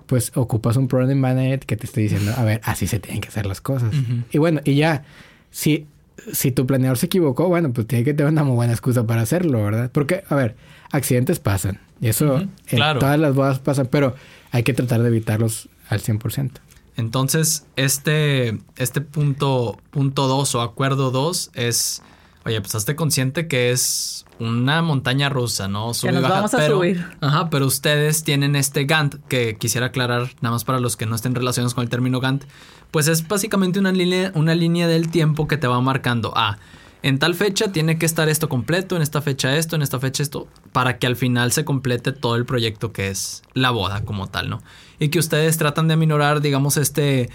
[0.07, 3.27] pues ocupas un program manager que te esté diciendo, a ver, así se tienen que
[3.27, 3.93] hacer las cosas.
[4.31, 5.03] Y bueno, y ya,
[5.51, 5.89] si
[6.33, 9.23] si tu planeador se equivocó, bueno, pues tiene que tener una muy buena excusa para
[9.23, 9.91] hacerlo, ¿verdad?
[9.93, 10.55] Porque, a ver,
[10.93, 11.81] accidentes pasan.
[12.01, 14.15] Y eso en todas las bodas pasan, pero
[14.53, 16.53] hay que tratar de evitarlos al 100%.
[16.97, 22.01] Entonces, este, este punto 2 o acuerdo 2 es,
[22.45, 25.93] oye, pues esté consciente que es una montaña rusa, ¿no?
[26.01, 27.05] que nos vamos a subir.
[27.21, 31.15] Ajá, pero ustedes tienen este Gantt que quisiera aclarar, nada más para los que no
[31.15, 32.45] estén relacionados con el término Gantt,
[32.91, 36.33] pues es básicamente una línea, una línea del tiempo que te va marcando.
[36.37, 36.59] Ah,
[37.03, 40.23] en tal fecha tiene que estar esto completo, en esta fecha esto, en esta fecha
[40.23, 44.29] esto, para que al final se complete todo el proyecto que es la boda como
[44.29, 44.63] tal, ¿no?
[44.99, 47.31] Y que ustedes tratan de aminorar, digamos, este,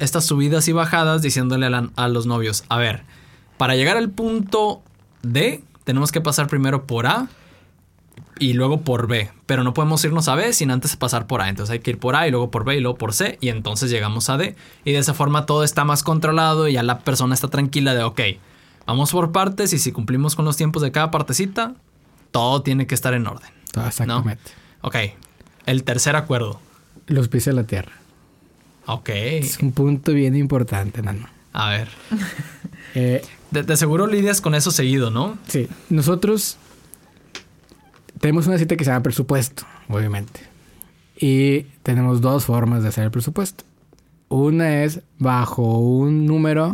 [0.00, 3.04] estas subidas y bajadas diciéndole a, a los novios, a ver,
[3.56, 4.82] para llegar al punto
[5.22, 7.28] D, tenemos que pasar primero por A,
[8.38, 9.30] y luego por B.
[9.46, 11.48] Pero no podemos irnos a B sin antes pasar por A.
[11.48, 13.48] Entonces hay que ir por A y luego por B y luego por C y
[13.48, 14.56] entonces llegamos a D.
[14.84, 18.02] Y de esa forma todo está más controlado y ya la persona está tranquila de,
[18.02, 18.20] ok,
[18.86, 21.74] vamos por partes y si cumplimos con los tiempos de cada partecita,
[22.30, 23.50] todo tiene que estar en orden.
[23.86, 24.52] Exactamente.
[24.80, 24.96] Ok,
[25.66, 26.60] el tercer acuerdo.
[27.06, 27.92] Los pies de la tierra.
[28.86, 29.08] Ok.
[29.10, 31.28] Es un punto bien importante, Nano.
[31.52, 31.88] A ver.
[32.94, 33.22] eh,
[33.62, 35.38] de seguro lidias con eso seguido, ¿no?
[35.46, 35.68] Sí.
[35.88, 36.58] Nosotros
[38.20, 40.40] tenemos una cita que se llama presupuesto, obviamente.
[41.16, 43.64] Y tenemos dos formas de hacer el presupuesto.
[44.28, 46.72] Una es bajo un número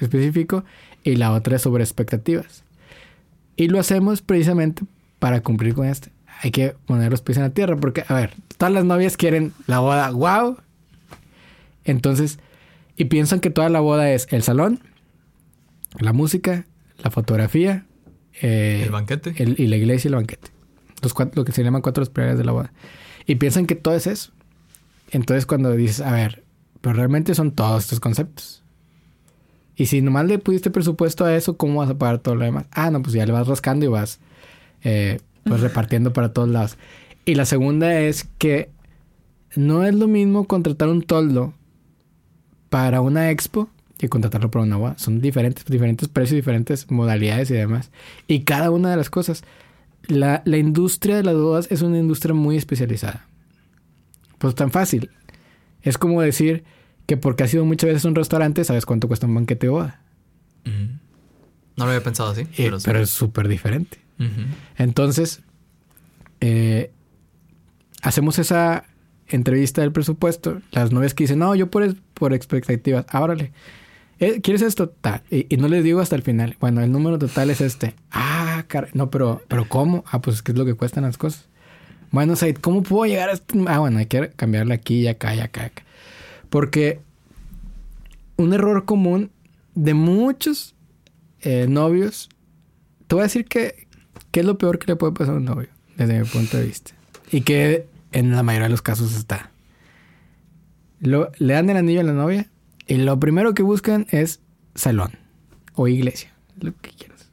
[0.00, 0.64] específico
[1.04, 2.64] y la otra es sobre expectativas.
[3.56, 4.84] Y lo hacemos precisamente
[5.18, 6.10] para cumplir con este.
[6.42, 9.52] Hay que poner los pies en la tierra porque, a ver, todas las novias quieren
[9.66, 10.56] la boda, wow.
[11.84, 12.38] Entonces,
[12.96, 14.80] y piensan que toda la boda es el salón,
[15.98, 16.66] la música,
[17.02, 17.86] la fotografía,
[18.40, 20.58] eh, el banquete y la iglesia y el banquete
[21.34, 22.72] lo que se llaman cuatro prioridades de la boda.
[23.26, 24.32] Y piensan que todo es eso.
[25.10, 26.44] Entonces cuando dices, a ver,
[26.80, 28.62] pero realmente son todos estos conceptos.
[29.76, 32.66] Y si nomás le pudiste presupuesto a eso, ¿cómo vas a pagar todo lo demás?
[32.72, 34.18] Ah, no, pues ya le vas rascando y vas
[34.82, 36.76] eh, pues repartiendo para todos lados.
[37.24, 38.70] Y la segunda es que
[39.54, 41.54] no es lo mismo contratar un toldo
[42.70, 44.98] para una expo que contratarlo para una boda.
[44.98, 47.90] Son diferentes, diferentes precios, diferentes modalidades y demás.
[48.26, 49.42] Y cada una de las cosas
[50.08, 53.26] la, industria de las bodas es una industria muy especializada.
[54.38, 55.10] Pues tan fácil.
[55.82, 56.64] Es como decir
[57.06, 59.70] que porque has ido muchas veces a un restaurante, sabes cuánto cuesta un banquete de
[59.70, 60.00] boda.
[60.64, 62.42] No lo había pensado así.
[62.56, 63.98] Eh, pero, es súper diferente.
[64.76, 65.40] Entonces,
[66.40, 66.90] eh,
[68.02, 68.84] hacemos esa
[69.28, 70.60] entrevista del presupuesto.
[70.72, 73.06] Las novias que dicen, no, yo por, por expectativas.
[73.08, 73.52] Ábrale.
[73.52, 73.87] Ah,
[74.20, 74.92] eh, ¿Quieres esto?
[75.30, 76.56] Y, no les digo hasta el final.
[76.60, 77.94] Bueno, el número total es este.
[78.10, 80.04] Ah, car no, pero, pero ¿cómo?
[80.10, 81.46] Ah, pues ¿qué es lo que cuestan las cosas?
[82.10, 83.54] Bueno, Said, ¿cómo puedo llegar a esto?
[83.66, 85.82] Ah, bueno, hay que cambiarle aquí y acá y acá, acá.
[86.50, 87.00] Porque
[88.36, 89.30] un error común
[89.74, 90.74] de muchos
[91.42, 92.28] eh, novios,
[93.06, 93.86] te voy a decir que,
[94.32, 96.64] ¿qué es lo peor que le puede pasar a un novio, desde mi punto de
[96.64, 96.92] vista.
[97.30, 99.50] Y que en la mayoría de los casos está.
[101.00, 102.48] Le dan el anillo a la novia
[102.88, 104.40] y lo primero que buscan es
[104.74, 105.12] salón
[105.74, 107.30] o iglesia, lo que quieras.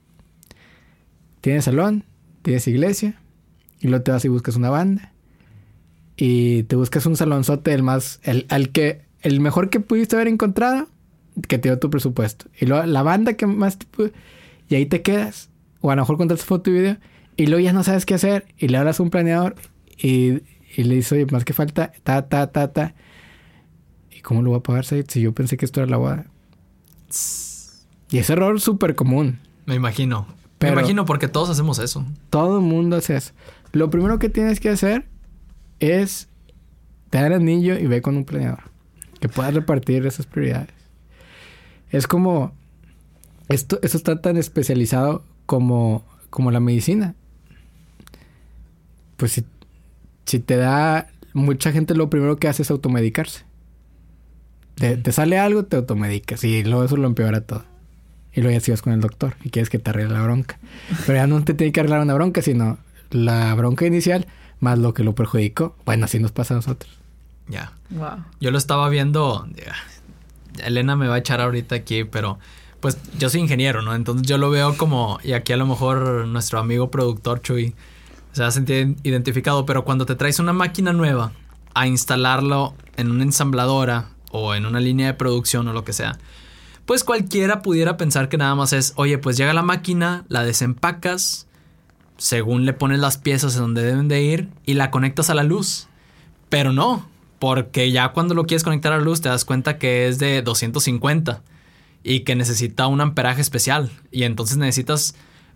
[1.41, 2.03] Tienes salón,
[2.43, 3.19] tienes iglesia
[3.79, 5.13] y luego te vas y buscas una banda
[6.17, 10.27] y te buscas un salonzote el más el al que el mejor que pudiste haber
[10.27, 10.87] encontrado
[11.47, 13.87] que te dio tu presupuesto y luego la banda que más te
[14.69, 15.49] y ahí te quedas
[15.81, 16.97] o a lo mejor contratas foto y video
[17.37, 19.55] y luego ya no sabes qué hacer y le hablas a un planeador
[19.97, 20.41] y,
[20.75, 22.95] y le dices, oye, más que falta, ta, ta, ta, ta.
[24.25, 25.05] ¿Y cómo lo voy a pagar, Said?
[25.07, 26.25] Si yo pensé que esto era la boda.
[28.09, 29.39] Y ese error súper común.
[29.65, 30.27] Me imagino.
[30.59, 32.05] Me imagino porque todos hacemos eso.
[32.29, 33.33] Todo el mundo hace eso.
[33.71, 35.05] Lo primero que tienes que hacer
[35.79, 36.27] es
[37.09, 38.71] te dar el anillo y ve con un planeador.
[39.19, 40.73] Que puedas repartir esas prioridades.
[41.91, 42.53] Es como...
[43.47, 47.13] Esto, esto está tan especializado como, como la medicina
[49.17, 49.45] pues si,
[50.25, 53.45] si te da, mucha gente lo primero que hace es automedicarse.
[54.75, 57.63] Te, sale algo, te automedicas y luego eso lo empeora todo.
[58.33, 60.59] Y luego ya sigues con el doctor y quieres que te arregle la bronca.
[61.05, 62.77] Pero ya no te tiene que arreglar una bronca, sino
[63.11, 64.27] la bronca inicial
[64.59, 65.75] más lo que lo perjudicó.
[65.85, 66.91] Bueno, así nos pasa a nosotros.
[67.47, 67.71] Ya.
[68.39, 69.47] Yo lo estaba viendo.
[70.63, 72.39] Elena me va a echar ahorita aquí, pero
[72.79, 73.95] pues yo soy ingeniero, ¿no?
[73.95, 77.73] Entonces yo lo veo como, y aquí a lo mejor nuestro amigo productor Chuy
[78.31, 81.31] se va a sentir identificado, pero cuando te traes una máquina nueva
[81.73, 86.17] a instalarlo en una ensambladora o en una línea de producción o lo que sea,
[86.85, 91.47] pues cualquiera pudiera pensar que nada más es, oye, pues llega la máquina, la desempacas,
[92.17, 95.43] según le pones las piezas en donde deben de ir y la conectas a la
[95.43, 95.87] luz.
[96.49, 97.07] Pero no,
[97.39, 100.41] porque ya cuando lo quieres conectar a la luz te das cuenta que es de
[100.41, 101.41] 250
[102.03, 105.15] y que necesita un amperaje especial y entonces necesitas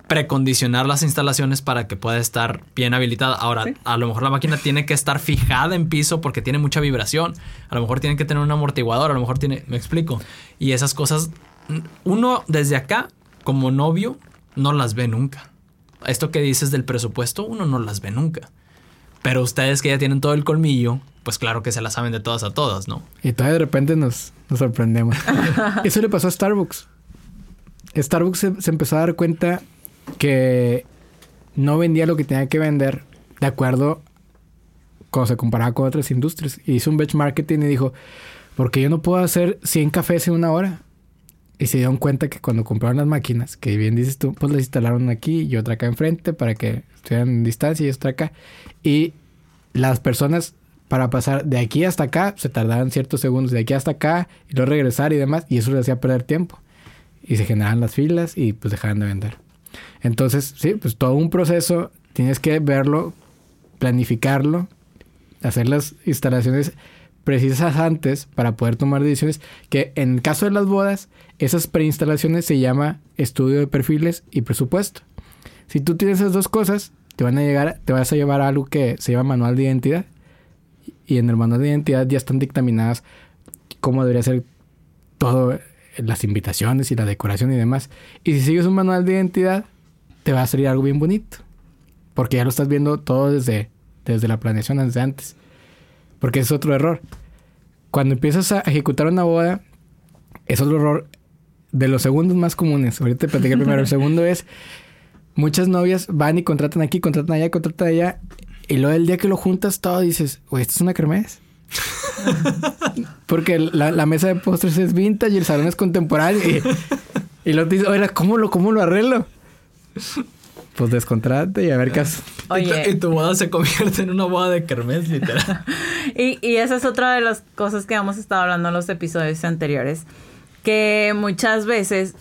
[0.09, 3.35] precondicionar las instalaciones para que pueda estar bien habilitada.
[3.35, 6.81] Ahora, a lo mejor la máquina tiene que estar fijada en piso porque tiene mucha
[6.81, 7.35] vibración.
[7.69, 10.19] A lo mejor tiene que tener un amortiguador, a lo mejor tiene, me explico.
[10.57, 11.29] Y esas cosas,
[12.03, 13.07] uno desde acá,
[13.45, 14.17] como novio,
[14.55, 15.51] no las ve nunca.
[16.05, 18.49] Esto que dices del presupuesto, uno no las ve nunca.
[19.21, 22.19] Pero ustedes que ya tienen todo el colmillo, pues claro que se las saben de
[22.19, 23.03] todas a todas, ¿no?
[23.21, 25.15] Y todavía de repente nos, nos sorprendemos.
[25.83, 26.87] Eso le pasó a Starbucks.
[27.95, 29.61] Starbucks se empezó a dar cuenta
[30.17, 30.85] que
[31.55, 33.03] no vendía lo que tenía que vender
[33.39, 34.01] de acuerdo
[35.09, 36.59] cuando se comparaba con otras industrias.
[36.65, 37.93] hizo un benchmarking y dijo,
[38.55, 40.81] porque yo no puedo hacer 100 cafés en una hora.
[41.57, 44.61] Y se dieron cuenta que cuando compraron las máquinas, que bien dices tú, pues las
[44.61, 48.31] instalaron aquí y otra acá enfrente para que estuvieran en distancia y otra acá.
[48.81, 49.13] Y
[49.73, 50.53] las personas
[50.87, 54.55] para pasar de aquí hasta acá se tardaban ciertos segundos, de aquí hasta acá y
[54.55, 55.45] luego regresar y demás.
[55.49, 56.59] Y eso les hacía perder tiempo.
[57.23, 59.48] Y se generaban las filas y pues dejaban de vender.
[60.01, 63.13] Entonces, sí, pues todo un proceso, tienes que verlo,
[63.79, 64.67] planificarlo,
[65.41, 66.73] hacer las instalaciones
[67.23, 72.45] precisas antes para poder tomar decisiones que en el caso de las bodas, esas preinstalaciones
[72.45, 75.01] se llama estudio de perfiles y presupuesto.
[75.67, 78.65] Si tú tienes esas dos cosas, te van a llegar, te vas a llevar algo
[78.65, 80.05] que se llama manual de identidad.
[81.05, 83.03] Y en el manual de identidad ya están dictaminadas
[83.79, 84.43] cómo debería ser
[85.17, 85.59] todo
[86.03, 87.89] las invitaciones y la decoración y demás.
[88.23, 89.65] Y si sigues un manual de identidad,
[90.23, 91.37] te va a salir algo bien bonito.
[92.13, 93.69] Porque ya lo estás viendo todo desde,
[94.05, 95.35] desde la planeación, desde antes.
[96.19, 97.01] Porque es otro error.
[97.91, 99.61] Cuando empiezas a ejecutar una boda,
[100.45, 101.07] es otro error
[101.71, 102.99] de los segundos más comunes.
[102.99, 103.81] Ahorita te platiqué primero.
[103.81, 104.45] El segundo es,
[105.35, 108.19] muchas novias van y contratan aquí, contratan allá, contratan allá.
[108.67, 111.39] Y luego el día que lo juntas todo dices, oye, ¿esto es una kermés?
[113.25, 116.41] Porque la, mesa de postres es vintage y el salón es contemporáneo.
[116.47, 116.61] Y,
[117.49, 119.25] y lo dices, oye, ¿cómo lo, cómo lo arreglo?
[120.75, 122.23] Pues descontrate y a ver qué haces.
[122.87, 125.65] Y, tu, boda se convierte en una boda de kermés, literal.
[126.15, 129.43] y, y esa es otra de las cosas que hemos estado hablando en los episodios
[129.43, 130.03] anteriores.
[130.63, 132.15] Que muchas veces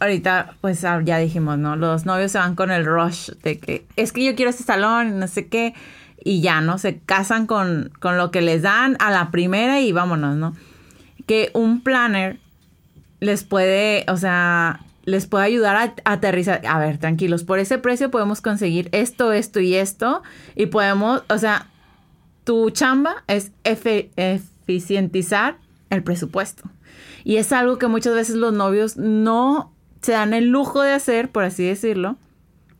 [0.00, 1.76] ahorita, pues ah, ya dijimos, ¿no?
[1.76, 5.08] Los novios se van con el rush de que es que yo quiero este salón
[5.08, 5.74] y no sé qué
[6.24, 6.78] y ya, ¿no?
[6.78, 10.54] Se casan con, con lo que les dan a la primera y vámonos, ¿no?
[11.26, 12.38] Que un planner
[13.20, 16.66] les puede, o sea, les puede ayudar a, aterrizar.
[16.66, 20.22] A ver, tranquilos, por ese precio podemos conseguir esto, esto y esto.
[20.54, 21.68] Y podemos, o sea,
[22.44, 25.56] tu chamba es eficientizar
[25.90, 26.64] el presupuesto.
[27.24, 31.30] Y es algo que muchas veces los novios no se dan el lujo de hacer,
[31.30, 32.16] por así decirlo,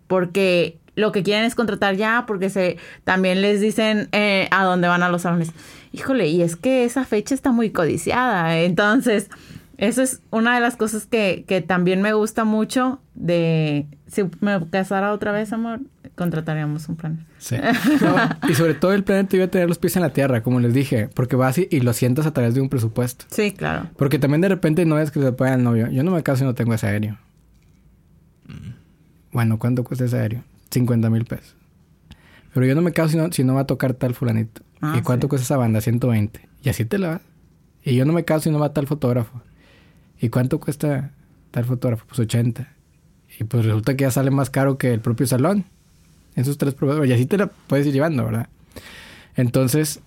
[0.07, 4.89] porque lo que quieren es contratar ya porque se también les dicen eh, a dónde
[4.89, 5.53] van a los salones.
[5.93, 8.59] Híjole, y es que esa fecha está muy codiciada.
[8.59, 9.31] Entonces,
[9.79, 14.59] eso es una de las cosas que, que también me gusta mucho de si me
[14.71, 15.81] casara otra vez, amor,
[16.15, 17.25] contrataríamos un planner.
[17.39, 17.57] Sí.
[18.49, 20.61] y sobre todo el planner te iba a tener los pies en la tierra, como
[20.61, 23.27] les dije, porque vas y, lo sientas a través de un presupuesto.
[23.31, 23.91] Sí, claro.
[23.97, 25.89] Porque también de repente no es que se pueda el novio.
[25.91, 27.19] Yo no me caso si no tengo ese aéreo.
[29.33, 30.45] Bueno, ¿cuánto cuesta ese aéreo?
[30.71, 31.57] 50 mil pesos.
[32.55, 34.63] Pero yo no me caso si no, si no va a tocar tal fulanito.
[34.81, 35.81] Ah, ¿Y cuánto cuesta esa banda?
[35.81, 36.49] 120.
[36.63, 37.21] Y así te la vas.
[37.85, 39.43] Y yo no me caso si no va tal fotógrafo.
[40.21, 41.13] ¿Y cuánto cuesta
[41.51, 42.05] tal fotógrafo?
[42.07, 42.69] Pues 80.
[43.39, 45.65] Y pues resulta que ya sale más caro que el propio salón.
[46.35, 47.11] Esos tres proveedores.
[47.11, 48.49] Y así te la puedes ir llevando, ¿verdad?
[49.37, 50.01] Entonces,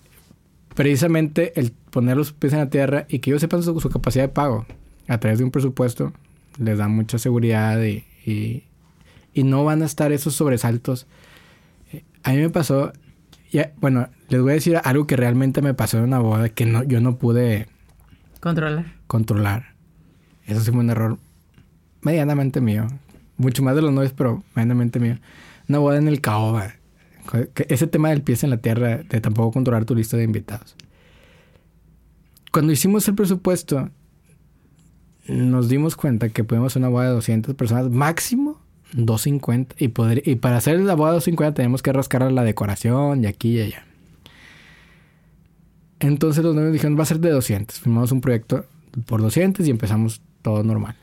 [0.74, 4.28] precisamente el poner los pies en la tierra y que ellos sepan su, capacidad de
[4.28, 4.66] pago
[5.08, 6.12] a través de un presupuesto
[6.58, 8.64] les da mucha seguridad y, y,
[9.34, 11.06] no van a estar esos sobresaltos.
[11.92, 12.92] Eh, a mí me pasó,
[13.50, 16.66] ya, bueno, les voy a decir algo que realmente me pasó en una boda que
[16.66, 17.68] no, yo no pude
[18.40, 18.94] controlar.
[19.06, 19.74] Controlar.
[20.46, 21.18] Eso sí fue un error
[22.02, 22.86] medianamente mío.
[23.36, 25.18] Mucho más de los novios, pero medianamente mío.
[25.68, 26.74] Una boda en el caoba.
[27.68, 30.76] Ese tema del pie en la tierra, de tampoco controlar tu lista de invitados.
[32.52, 33.90] Cuando hicimos el presupuesto,
[35.28, 38.59] nos dimos cuenta que podemos hacer una boda de 200 personas, máximo
[38.92, 39.76] 250.
[39.78, 43.26] Y, poder, y para hacer la boda de 250 tenemos que rascar la decoración y
[43.26, 43.84] aquí y allá.
[46.00, 47.80] Entonces los novios dijeron, va a ser de 200.
[47.80, 48.64] Firmamos un proyecto
[49.06, 50.96] por 200 y empezamos todo normal.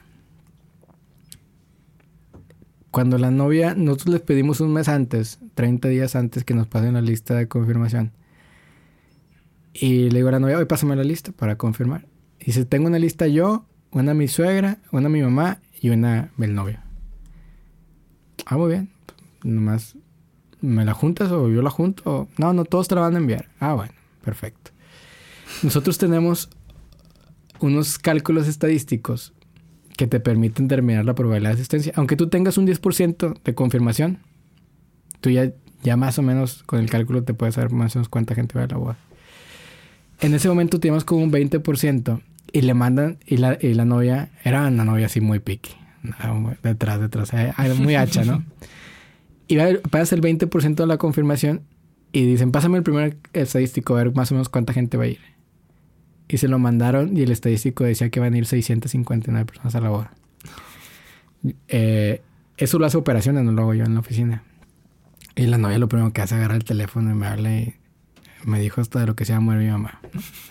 [2.89, 6.95] Cuando la novia, nosotros les pedimos un mes antes, 30 días antes que nos pasen
[6.95, 8.11] la lista de confirmación.
[9.73, 12.07] Y le digo a la novia, hoy pásame la lista para confirmar.
[12.39, 16.55] Y dice, tengo una lista yo, una mi suegra, una mi mamá y una el
[16.55, 16.86] novio.
[18.49, 18.89] Ah, muy bien.
[19.43, 19.95] Nomás,
[20.61, 22.29] ¿me la juntas o yo la junto?
[22.37, 23.49] No, no, todos te la van a enviar.
[23.59, 23.91] Ah, bueno,
[24.23, 24.71] perfecto.
[25.63, 26.49] Nosotros tenemos
[27.59, 29.33] unos cálculos estadísticos
[29.97, 31.91] que te permiten determinar la probabilidad de asistencia.
[31.97, 34.19] Aunque tú tengas un 10% de confirmación,
[35.19, 35.51] tú ya,
[35.83, 38.57] ya más o menos con el cálculo te puedes saber más o menos cuánta gente
[38.57, 38.97] va a la boda.
[40.21, 42.21] En ese momento tenemos como un 20%
[42.53, 45.75] y le mandan, y la, y la novia, era una novia así muy piqui,
[46.63, 48.43] detrás, detrás, eh, muy hacha, ¿no?
[49.47, 51.61] Y va, pasa el 20% de la confirmación
[52.11, 55.07] y dicen, pásame el primer estadístico a ver más o menos cuánta gente va a
[55.07, 55.37] ir
[56.27, 59.81] y se lo mandaron y el estadístico decía que van a ir 659 personas a
[59.81, 60.11] la boda.
[61.67, 62.21] Eh,
[62.57, 64.43] eso lo hace operaciones, no lo hago yo en la oficina.
[65.35, 67.75] Y la novia lo primero que hace es agarrar el teléfono y me habla y
[68.43, 70.01] me dijo hasta de lo que se llama mi mamá.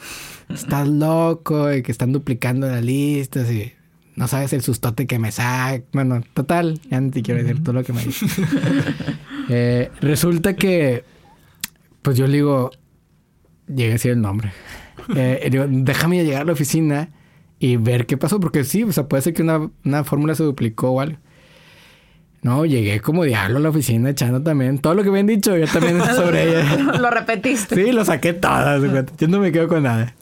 [0.49, 3.73] Estás loco y que están duplicando las listas y
[4.17, 5.85] no sabes el sustote que me saca.
[5.93, 8.27] Bueno, total, ya no te quiero decir todo lo que me dice.
[9.49, 11.05] Eh, resulta que,
[12.03, 12.73] pues yo le digo,
[13.69, 14.51] llegué a decir el nombre.
[15.15, 17.11] Eh, digo, déjame llegar a la oficina
[17.61, 20.43] y ver qué pasó, porque sí, o sea, puede ser que una, una fórmula se
[20.43, 21.19] duplicó o algo.
[22.43, 25.57] No, llegué como diablo a la oficina echando también todo lo que me han dicho,
[25.57, 26.77] yo también sobre ella.
[26.99, 27.75] lo repetiste.
[27.77, 28.83] Sí, lo saqué todas.
[29.17, 30.13] Yo no me quedo con nada.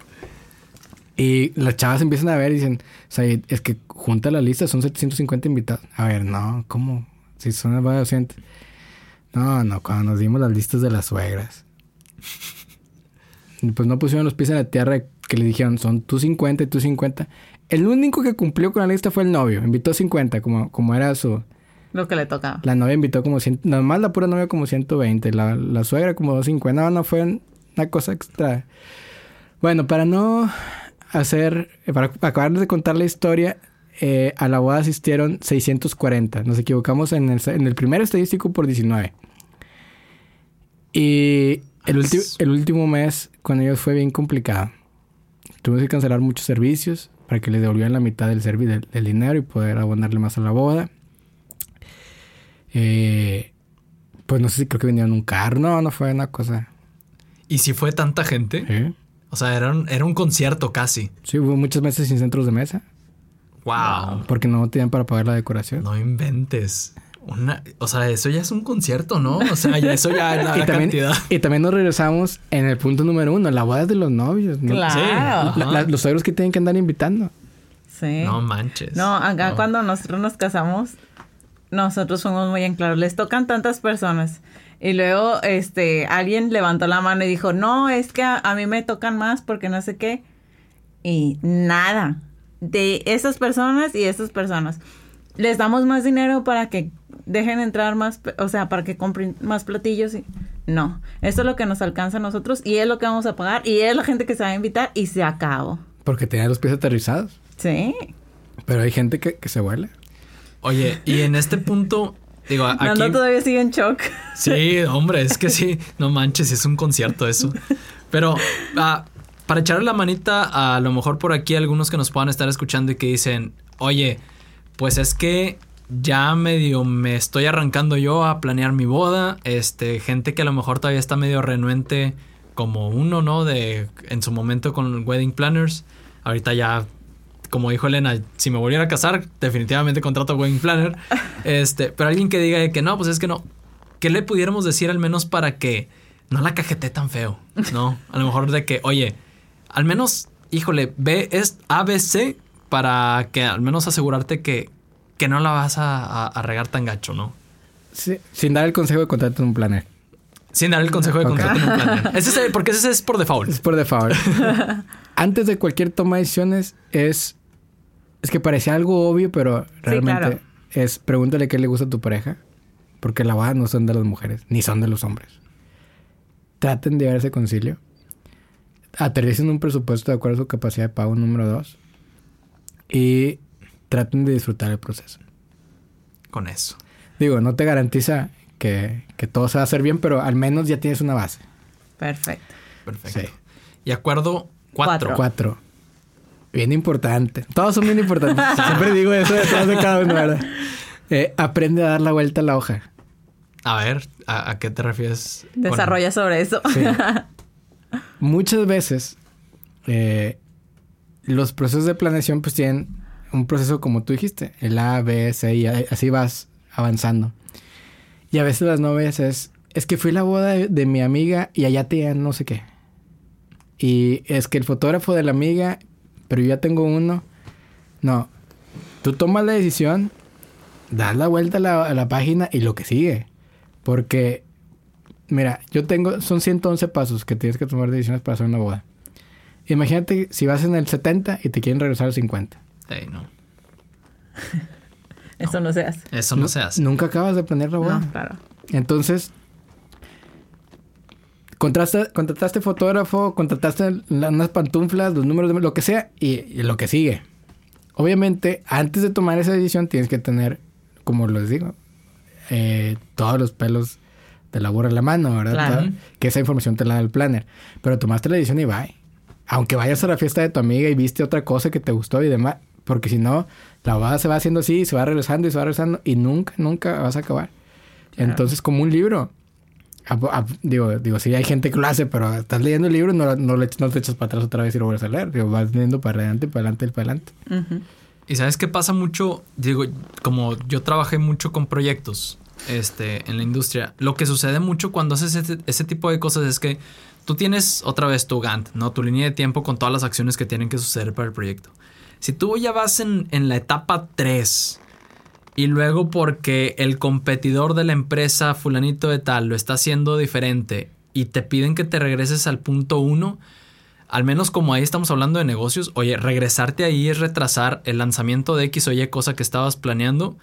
[1.16, 4.66] Y las chavas empiezan a ver y dicen, o sea, es que junta la lista,
[4.66, 5.84] son 750 invitados.
[5.96, 7.06] A ver, no, ¿cómo?
[7.38, 8.36] Si son 200.
[9.32, 11.64] No, no, cuando nos dimos las listas de las suegras
[13.72, 16.66] pues no pusieron los pies en la tierra que le dijeron, son tú 50 y
[16.66, 17.28] tú 50.
[17.68, 19.64] El único que cumplió con la lista fue el novio.
[19.64, 21.42] Invitó 50, como, como era su...
[21.92, 22.60] Lo que le tocaba.
[22.64, 23.60] La novia invitó como 100...
[23.62, 25.32] Nomás la pura novia como 120.
[25.32, 26.82] La, la suegra como 250.
[26.82, 27.22] No, no fue
[27.76, 28.66] una cosa extra.
[29.62, 30.50] Bueno, para no
[31.14, 31.70] hacer...
[31.92, 33.58] Para acabar de contar la historia...
[34.00, 36.42] Eh, a la boda asistieron 640.
[36.42, 39.12] Nos equivocamos en el, en el primer estadístico por 19.
[40.92, 42.04] Y el,
[42.38, 44.72] el último mes con ellos fue bien complicado.
[45.62, 49.38] Tuvimos que cancelar muchos servicios para que le devolvieran la mitad del, servicio del, dinero
[49.38, 50.90] y poder abonarle más a la boda.
[52.72, 53.52] Eh,
[54.26, 55.60] pues no sé si creo que vendían un carro.
[55.60, 56.68] No, no fue una cosa.
[57.48, 58.94] ¿Y si fue tanta gente?
[59.35, 61.11] O sea, era un, era un concierto casi.
[61.24, 62.82] Sí, hubo muchas meses sin centros de mesa.
[63.64, 64.22] Wow.
[64.28, 65.82] Porque no tenían para pagar la decoración.
[65.82, 66.95] No inventes.
[67.20, 69.39] Una, o sea, eso ya es un concierto, ¿no?
[69.39, 71.14] O sea, eso ya es la, y también, cantidad.
[71.30, 74.61] Y también nos regresamos en el punto número uno, la boda de los novios.
[74.62, 74.72] ¿no?
[74.72, 75.53] Claro.
[75.89, 77.32] los suegros que tienen que andar invitando.
[77.89, 78.22] Sí.
[78.22, 78.95] No manches.
[78.95, 80.91] No, acá cuando nosotros nos casamos,
[81.72, 82.95] nosotros fuimos muy en claro.
[82.95, 84.41] Les tocan tantas personas.
[84.85, 88.66] Y luego, este, alguien levantó la mano y dijo, no, es que a, a mí
[88.66, 90.22] me tocan más porque no sé qué.
[91.03, 92.20] Y nada.
[92.61, 94.80] De esas personas y esas personas.
[95.39, 96.91] Les damos más dinero para que
[97.24, 100.14] dejen entrar más, o sea, para que compren más platillos.
[100.14, 100.26] Y...
[100.66, 103.37] No, esto es lo que nos alcanza a nosotros y es lo que vamos a
[103.37, 105.78] pagar y es la gente que se va a invitar y se acabó.
[106.05, 107.41] Porque tenía los pies aterrizados.
[107.57, 107.95] Sí.
[108.66, 109.89] Pero hay gente que, se vuela.
[110.61, 112.14] Oye, y en este punto,
[112.49, 112.84] Digo, aquí...
[112.84, 114.01] Nando todavía sigue en shock.
[114.34, 115.78] Sí, hombre, es que sí.
[115.99, 117.53] No manches, es un concierto eso.
[118.11, 118.34] Pero
[118.76, 119.05] ah,
[119.47, 122.92] para echarle la manita, a lo mejor por aquí algunos que nos puedan estar escuchando
[122.92, 124.18] y que dicen, oye,
[124.76, 129.36] pues es que ya medio me estoy arrancando yo a planear mi boda.
[129.45, 132.14] Este, gente que a lo mejor todavía está medio renuente
[132.55, 133.45] como uno, ¿no?
[133.45, 135.84] De en su momento con wedding planners.
[136.22, 136.86] Ahorita ya,
[137.55, 140.96] como dijo Elena, si me volviera a casar, definitivamente contrato wedding planner.
[141.44, 143.44] Este, pero alguien que diga que no, pues es que no.
[144.00, 145.88] ¿Qué le pudiéramos decir al menos para que
[146.30, 147.38] no la cajete tan feo?
[147.72, 147.96] ¿No?
[148.11, 149.14] A lo mejor de que, oye,
[149.68, 152.36] al menos, híjole, ve es ABC
[152.70, 154.68] para que al menos asegurarte que,
[155.16, 157.32] que no la vas a, a, regar tan gacho, ¿no?
[157.92, 159.86] Sí, sin dar el consejo de contratar un planner.
[160.50, 162.11] Sin dar el consejo de contratar un planner.
[162.16, 163.48] Ese es, porque ese es por default.
[163.48, 164.16] Es por default.
[165.14, 167.36] Antes de cualquier toma de decisiones es...
[168.24, 172.38] Es que parecía algo obvio, pero realmente es pregúntale qué le gusta a tu pareja.
[173.00, 175.28] Porque la boda no son de las mujeres, ni son de los hombres.
[176.58, 177.76] Traten de llegar a ese concilio.
[178.96, 181.76] Aterricen un presupuesto de acuerdo a su capacidad de pago número dos.
[182.88, 183.40] Y
[183.90, 185.20] traten de disfrutar el proceso.
[186.30, 186.78] Con eso.
[187.18, 190.80] Digo, no te garantiza que, todo se va a hacer bien, pero al menos ya
[190.80, 191.40] tienes una base.
[191.98, 192.54] Perfecto.
[192.86, 193.34] Perfecto.
[193.84, 195.12] Y acuerdo cuatro.
[195.14, 195.58] Cuatro.
[196.55, 197.44] Bien importante.
[197.52, 198.44] Todos son bien importantes.
[198.55, 200.40] Siempre digo eso detrás de cada uno, ¿verdad?
[201.11, 202.90] Eh, aprende a dar la vuelta a la hoja.
[203.64, 205.46] A ver, ¿a, qué te refieres?
[205.55, 206.61] Desarrolla sobre eso.
[208.20, 209.16] Muchas veces
[209.86, 210.38] eh,
[211.22, 212.88] los procesos de planeación pues tienen
[213.32, 217.32] un proceso como tú dijiste, el A, B, C y así vas avanzando.
[218.30, 221.50] Y a veces las novias es, es que fui a la boda de, mi amiga
[221.55, 222.62] y allá te no sé qué.
[223.78, 225.78] Y es que el fotógrafo de la amiga,
[226.28, 227.22] pero yo ya tengo uno.
[228.02, 228.28] No,
[229.02, 230.10] tú tomas la decisión,
[230.90, 233.26] das la vuelta a la, a la página y lo que sigue.
[233.82, 234.44] Porque,
[235.28, 238.84] mira, yo tengo, son 111 pasos que tienes que tomar decisiones para hacer una boda.
[239.66, 242.60] Imagínate si vas en el 70 y te quieren regresar al 50.
[242.88, 243.24] Hey, no.
[245.38, 245.72] Eso no.
[245.72, 246.00] se hace.
[246.12, 246.82] Eso no, se hace.
[246.82, 248.08] Nunca acabas de planear la boda.
[248.12, 248.36] claro.
[248.72, 249.30] Entonces,
[251.64, 256.88] contrataste, contrataste fotógrafo, contrataste unas pantuflas, los números, de, lo que sea, y, lo que
[256.88, 257.22] sigue.
[257.94, 260.60] Obviamente, antes de tomar esa decisión, tienes que tener,
[261.04, 261.74] como les digo,
[262.50, 263.98] eh, todos los pelos
[264.52, 265.90] de la burra en la mano, ¿verdad?
[266.18, 267.46] que esa información te la da el planner.
[267.82, 268.94] Pero tomaste la decisión y bye
[269.46, 272.22] aunque vayas a la fiesta de tu amiga y viste otra cosa que te gustó
[272.22, 273.46] y demás, porque si no,
[273.84, 276.54] la boda se va haciendo así, se va regresando y se va regresando y nunca,
[276.56, 277.50] nunca vas a acabar.
[278.16, 279.30] Entonces, como un libro.
[280.62, 283.36] Digo, digo, sí hay gente que lo hace, pero estás leyendo el libro y no,
[283.36, 285.30] no, no te echas para atrás otra vez y lo vuelves a leer.
[285.30, 287.32] Digo, vas leyendo para adelante, para adelante, para adelante.
[288.26, 289.84] Y sabes qué pasa mucho, digo,
[290.22, 292.38] como yo trabajé mucho con proyectos
[292.68, 296.44] este, en la industria, lo que sucede mucho cuando haces ese, ese tipo de cosas
[296.46, 296.78] es que
[297.24, 298.92] tú tienes otra vez tu Gantt, ¿no?
[298.92, 301.70] Tu línea de tiempo con todas las acciones que tienen que suceder para el proyecto.
[302.24, 304.80] Si tú ya vas en, la etapa 3
[305.57, 310.90] y luego porque el competidor de la empresa fulanito de tal lo está haciendo diferente
[311.12, 313.38] y te piden que te regreses al punto 1,
[314.09, 318.57] al menos como ahí estamos hablando de negocios, oye, regresarte ahí es retrasar el lanzamiento
[318.57, 320.36] de X o Y cosa que estabas planeando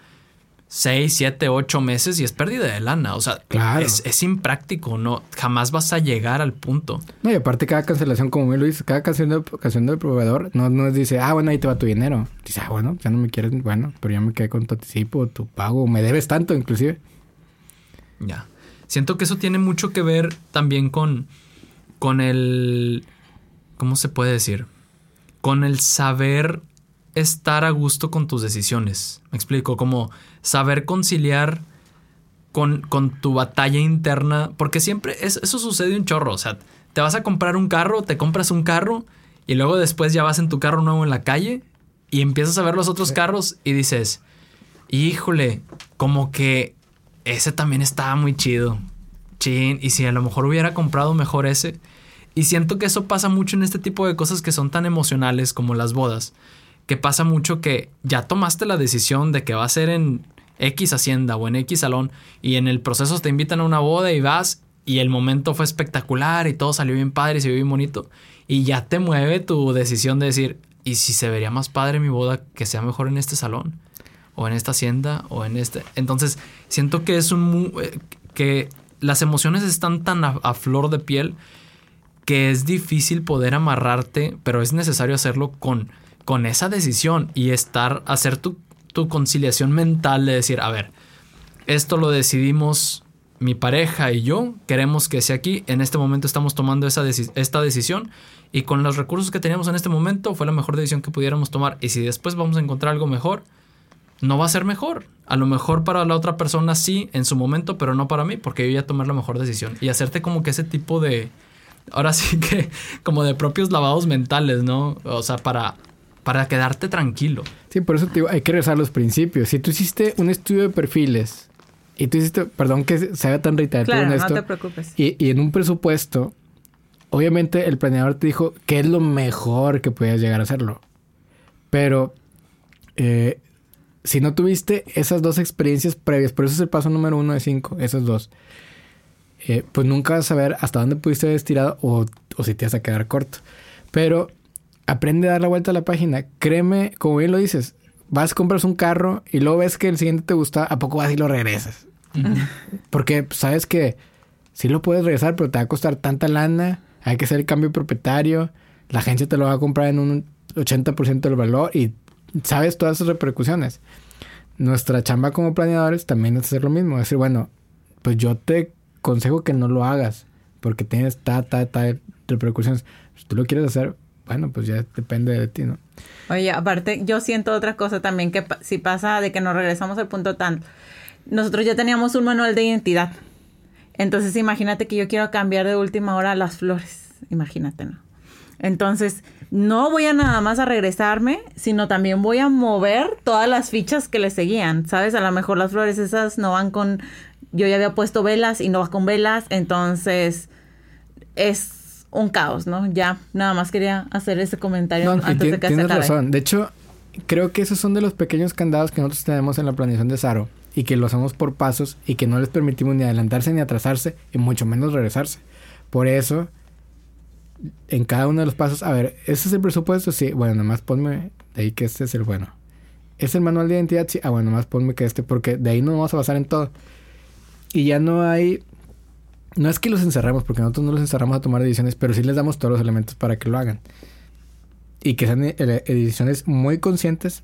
[0.73, 3.15] 6, 7, 8 meses y es pérdida de lana.
[3.15, 3.43] O sea,
[3.81, 7.01] es, impráctico, no, jamás vas a llegar al punto.
[7.23, 10.89] No, y aparte cada cancelación, como me lo dice, cada canción del proveedor no, no
[10.89, 12.25] dice, ah, bueno, ahí te va tu dinero.
[12.45, 15.27] Dice, ah, bueno, ya no me quieres, bueno, pero ya me quedé con tu anticipo,
[15.27, 17.01] tu pago, me debes tanto inclusive.
[18.21, 18.47] Ya.
[18.87, 21.27] Siento que eso tiene mucho que ver también con,
[21.99, 23.03] con el,
[23.75, 24.67] ¿cómo se puede decir?
[25.41, 26.61] Con el saber
[27.13, 29.21] estar a gusto con tus decisiones.
[29.31, 30.11] Me explico, como
[30.41, 31.61] saber conciliar
[32.51, 36.57] con, con tu batalla interna, porque siempre eso sucede un chorro, o sea,
[36.93, 39.05] te vas a comprar un carro, te compras un carro
[39.47, 41.63] y luego después ya vas en tu carro nuevo en la calle
[42.09, 44.21] y empiezas a ver los otros carros y dices,
[44.89, 45.61] híjole,
[45.97, 46.75] como que
[47.23, 48.77] ese también estaba muy chido.
[49.39, 51.79] Chin, y si a lo mejor hubiera comprado mejor ese.
[52.35, 55.53] Y siento que eso pasa mucho en este tipo de cosas que son tan emocionales
[55.53, 56.33] como las bodas
[56.85, 60.25] que pasa mucho que ya tomaste la decisión de que va a ser en
[60.59, 62.11] X hacienda o en X salón
[62.41, 65.65] y en el proceso te invitan a una boda y vas y el momento fue
[65.65, 68.09] espectacular y todo salió bien padre y se vio bien bonito
[68.47, 72.09] y ya te mueve tu decisión de decir, ¿y si se vería más padre mi
[72.09, 73.79] boda que sea mejor en este salón?
[74.35, 75.83] O en esta hacienda o en este.
[75.95, 77.99] Entonces, siento que es un eh,
[78.33, 78.69] que
[78.99, 81.35] las emociones están tan a flor de piel
[82.25, 85.89] que es difícil poder amarrarte, pero es necesario hacerlo con
[86.31, 88.55] con esa decisión y estar, hacer tu,
[89.09, 90.89] conciliación mental de decir, a ver,
[91.67, 93.03] esto lo decidimos
[93.39, 97.03] mi pareja y yo, queremos que sea aquí, en este momento estamos tomando esa
[97.35, 98.11] esta decisión
[98.53, 101.51] y con los recursos que teníamos en este momento fue la mejor decisión que pudiéramos
[101.51, 103.43] tomar y si después vamos a encontrar algo mejor,
[104.21, 105.07] no va a ser mejor.
[105.25, 108.37] A lo mejor para la otra persona sí en su momento, pero no para mí,
[108.37, 109.77] porque yo ya tomé la mejor decisión.
[109.81, 111.29] Y hacerte como que ese tipo de,
[111.91, 112.69] ahora sí que
[113.03, 114.95] como de propios lavados mentales, ¿no?
[115.03, 115.75] O sea, para,
[116.23, 117.43] para quedarte tranquilo.
[117.69, 119.49] Sí, por eso te digo, hay que regresar a los principios.
[119.49, 121.49] Si tú hiciste un estudio de perfiles
[121.97, 124.29] y tú hiciste, perdón que se haga tan reiterativo en esto.
[124.29, 124.93] no te preocupes.
[124.97, 126.33] Y, y en un presupuesto,
[127.09, 130.81] obviamente el planeador te dijo que es lo mejor que podías llegar a hacerlo.
[131.69, 132.13] Pero
[132.97, 133.39] eh,
[134.03, 137.39] si no tuviste esas dos experiencias previas, por eso es el paso número uno de
[137.39, 138.29] cinco, esos dos,
[139.47, 142.05] eh, pues nunca vas a saber hasta dónde pudiste haber estirado o,
[142.37, 143.39] o si te vas a quedar corto.
[143.91, 144.29] Pero
[144.85, 146.25] aprende a dar la vuelta a la página.
[146.39, 147.75] Créeme, como bien lo dices,
[148.09, 151.11] vas, compras un carro y luego ves que el siguiente te gusta, ¿a poco vas
[151.11, 151.87] y lo regresas?
[152.89, 153.97] Porque sabes que
[154.53, 157.45] sí lo puedes regresar, pero te va a costar tanta lana, hay que hacer el
[157.45, 158.51] cambio propietario,
[158.89, 160.25] la agencia te lo va a comprar en un
[160.55, 161.93] 80% del valor y
[162.43, 163.79] sabes todas esas repercusiones.
[164.57, 167.49] Nuestra chamba como planeadores también es hacer lo mismo, decir, bueno,
[168.01, 170.25] pues yo te consejo que no lo hagas
[170.59, 171.95] porque tienes ta, ta, ta
[172.27, 172.85] repercusiones.
[173.15, 173.95] Si tú lo quieres hacer,
[174.31, 175.77] bueno, pues ya depende de ti, ¿no?
[176.29, 180.07] Oye, aparte, yo siento otra cosa también, que si pasa de que nos regresamos al
[180.07, 180.63] punto tan...
[181.25, 183.11] Nosotros ya teníamos un manual de identidad.
[183.95, 187.09] Entonces, imagínate que yo quiero cambiar de última hora las flores.
[187.29, 187.99] Imagínate, ¿no?
[188.59, 193.69] Entonces, no voy a nada más a regresarme, sino también voy a mover todas las
[193.69, 195.13] fichas que le seguían, ¿sabes?
[195.13, 197.01] A lo mejor las flores esas no van con...
[197.51, 200.47] Yo ya había puesto velas y no va con velas, entonces
[201.35, 201.80] es
[202.11, 202.91] un caos, ¿no?
[202.91, 206.29] Ya, nada más quería hacer ese comentario antes de que tienes razón.
[206.31, 206.71] De hecho,
[207.25, 210.17] creo que esos son de los pequeños candados que nosotros tenemos en la planeación de
[210.17, 213.61] Saro y que lo hacemos por pasos y que no les permitimos ni adelantarse ni
[213.61, 215.39] atrasarse y mucho menos regresarse.
[215.89, 216.47] Por eso
[217.87, 220.11] en cada uno de los pasos, a ver, ¿ese es el presupuesto?
[220.11, 222.47] Sí, bueno, nomás ponme de ahí que este es el bueno.
[223.17, 224.07] ¿Es el manual de identidad?
[224.07, 226.45] Sí, ah, bueno, nomás ponme que este, porque de ahí nos vamos a basar en
[226.45, 226.71] todo.
[227.73, 228.63] Y ya no hay,
[229.55, 232.23] no es que los encerremos, porque nosotros no los encerramos a tomar decisiones, pero sí
[232.23, 233.79] les damos todos los elementos para que lo hagan.
[235.03, 237.43] Y que sean decisiones muy conscientes,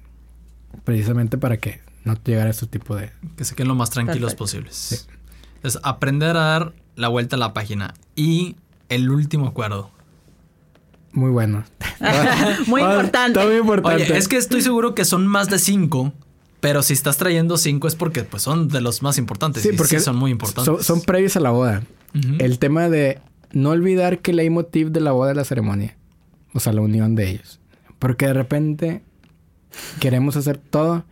[0.83, 3.11] precisamente para que no llegara a este tipo de...
[3.35, 5.07] Que se queden lo más tranquilos posibles.
[5.63, 7.93] Es aprender a dar la vuelta a la página.
[8.15, 8.55] Y
[8.89, 9.91] el último acuerdo.
[11.11, 11.65] Muy bueno.
[12.67, 13.43] muy importante.
[13.45, 14.03] muy importante.
[14.03, 16.13] Oye, es que estoy seguro que son más de cinco.
[16.59, 19.63] Pero si estás trayendo cinco es porque pues, son de los más importantes.
[19.63, 20.85] Sí, porque son muy importantes.
[20.85, 21.83] Son, previos a la boda.
[22.39, 23.19] El tema de
[23.51, 25.95] no olvidar que el leitmotiv de la boda es la ceremonia.
[26.53, 27.59] O sea, la unión de ellos.
[27.99, 29.01] Porque de repente
[29.99, 31.05] queremos hacer todo.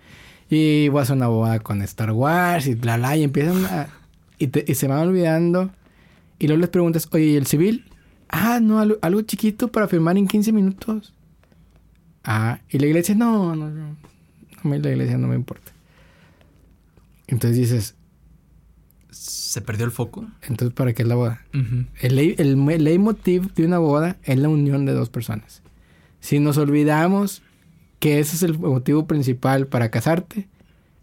[0.50, 3.16] Y voy a una boda con Star Wars y bla, bla.
[3.18, 3.88] Y empiezan a...
[4.39, 5.72] Y, y se van olvidando.
[6.39, 7.86] Y luego les preguntas, oye, ¿y el civil?
[8.30, 11.14] Ah, no, algo, chiquito para firmar en 15 minutos.
[12.24, 13.96] Ah, y la iglesia, no, no, no.
[14.64, 15.72] A mí la iglesia no me importa.
[17.28, 17.95] Entonces dices...
[19.16, 20.28] ¿Se perdió el foco?
[20.41, 21.41] Entonces, ¿para qué es la boda?
[22.01, 25.61] el, el, el leitmotiv de una boda es la unión de dos personas.
[26.20, 27.41] Si nos olvidamos
[27.99, 30.49] que ese es el motivo principal para casarte,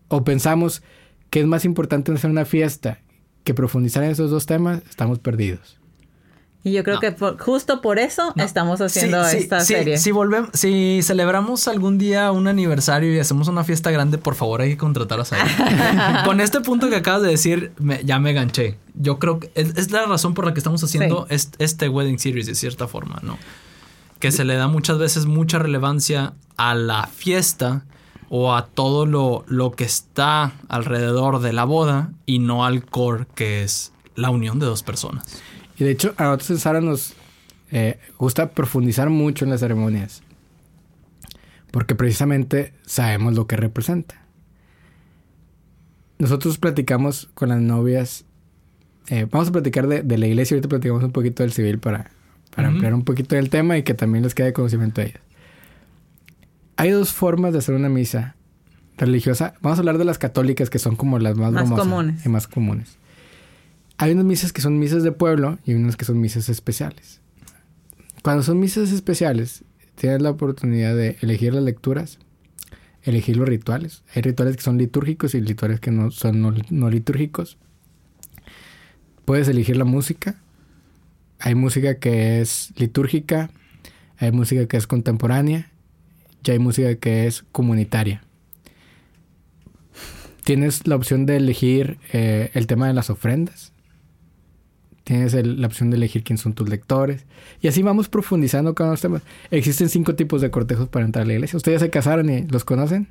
[0.08, 0.82] o pensamos
[1.30, 3.00] que es más importante hacer una fiesta
[3.44, 5.78] que profundizar en esos dos temas, estamos perdidos.
[6.64, 9.98] Y yo creo que justo por eso estamos haciendo esta serie.
[9.98, 14.60] Si volvemos, si celebramos algún día un aniversario y hacemos una fiesta grande, por favor
[14.60, 17.72] hay que contrataros a Con este punto que acabas de decir,
[18.04, 18.78] ya me ganché.
[18.94, 22.54] Yo creo que es, la razón por la que estamos haciendo este, wedding series de
[22.54, 23.38] cierta forma, ¿no?
[24.20, 27.84] Que se le da muchas veces mucha relevancia a la fiesta
[28.28, 33.26] o a todo lo, lo que está alrededor de la boda y no al core
[33.34, 35.42] que es la unión de dos personas.
[35.78, 37.14] Y de hecho, a nosotros en Sara nos
[37.70, 40.22] eh, gusta profundizar mucho en las ceremonias.
[41.70, 44.22] Porque precisamente sabemos lo que representa.
[46.18, 48.26] Nosotros platicamos con las novias.
[49.08, 52.10] Eh, vamos a platicar de, la iglesia, ahorita platicamos un poquito del civil para,
[52.54, 55.22] para ampliar un poquito del tema y que también les quede conocimiento a ellas.
[56.76, 58.36] Hay dos formas de hacer una misa
[58.98, 59.54] religiosa.
[59.60, 62.24] Vamos a hablar de las católicas, que son como las más, comunes.
[62.24, 62.98] y más comunes.
[64.02, 67.20] Hay unas misas que son misas de pueblo y unas que son misas especiales.
[68.24, 69.62] Cuando son misas especiales,
[69.94, 72.18] tienes la oportunidad de elegir las lecturas,
[73.04, 74.02] elegir los rituales.
[74.12, 77.58] Hay rituales que son litúrgicos y rituales que no son no, litúrgicos.
[79.24, 80.42] Puedes elegir la música.
[81.38, 83.50] Hay música que es litúrgica,
[84.16, 85.70] hay música que es contemporánea
[86.42, 88.24] y hay música que es comunitaria.
[90.42, 93.72] tienes la opción de elegir eh, el tema de las ofrendas.
[95.04, 97.26] Tienes la opción de elegir quién son tus lectores.
[97.60, 99.22] Y así vamos profundizando cada uno de los temas.
[99.50, 101.56] Existen cinco tipos de cortejos para entrar a la iglesia.
[101.56, 103.08] ¿Ustedes se casaron y los conocen?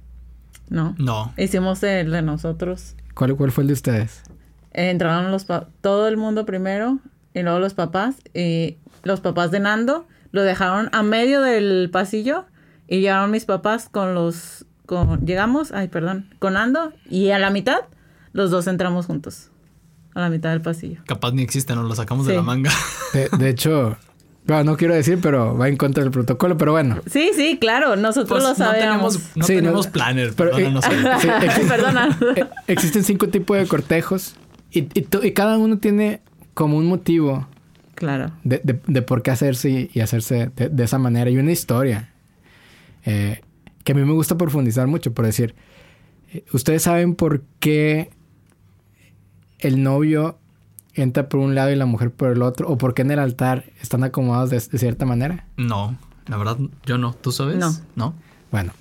[0.69, 0.95] No.
[0.97, 1.33] No.
[1.37, 2.95] Hicimos el de nosotros.
[3.13, 4.23] ¿Cuál, cuál fue el de ustedes?
[4.73, 5.45] entraron los
[5.81, 6.99] todo el mundo primero
[7.33, 8.15] y luego los papás.
[8.33, 12.45] Y los papás de Nando lo dejaron a medio del pasillo
[12.87, 14.65] y llegaron mis papás con los...
[14.85, 17.79] Con, llegamos, ay, perdón, con Nando y a la mitad
[18.33, 19.49] los dos entramos juntos.
[20.13, 21.01] A la mitad del pasillo.
[21.05, 22.71] Capaz ni existe, nos lo sacamos de la manga.
[23.13, 23.97] De, hecho,
[24.45, 26.99] no quiero decir, pero va en contra del protocolo, pero bueno.
[27.09, 29.19] Sí, sí, claro, nosotros pues lo sabemos.
[29.35, 30.73] No tenemos, planner, pero, eh,
[31.67, 32.17] Perdona.
[32.35, 34.35] Eh, existen cinco tipos de cortejos
[34.71, 36.21] y, y, cada uno tiene
[36.53, 37.47] como un motivo.
[37.95, 38.31] Claro.
[38.43, 41.29] De, de, por qué hacerse y, hacerse de, esa manera.
[41.29, 42.09] Y una historia.
[43.05, 43.41] Eh,
[43.83, 45.55] que a mí me gusta profundizar mucho, por decir,
[46.53, 48.09] ustedes saben por qué
[49.61, 50.37] el novio
[50.93, 52.67] entra por un lado y la mujer por el otro?
[52.67, 55.45] ¿O por qué en el altar están acomodados de, cierta manera?
[55.57, 55.97] No,
[56.27, 57.13] la verdad yo no.
[57.13, 57.57] ¿Tú sabes?
[57.57, 57.73] No.
[57.95, 58.13] ¿No?
[58.51, 58.73] Bueno.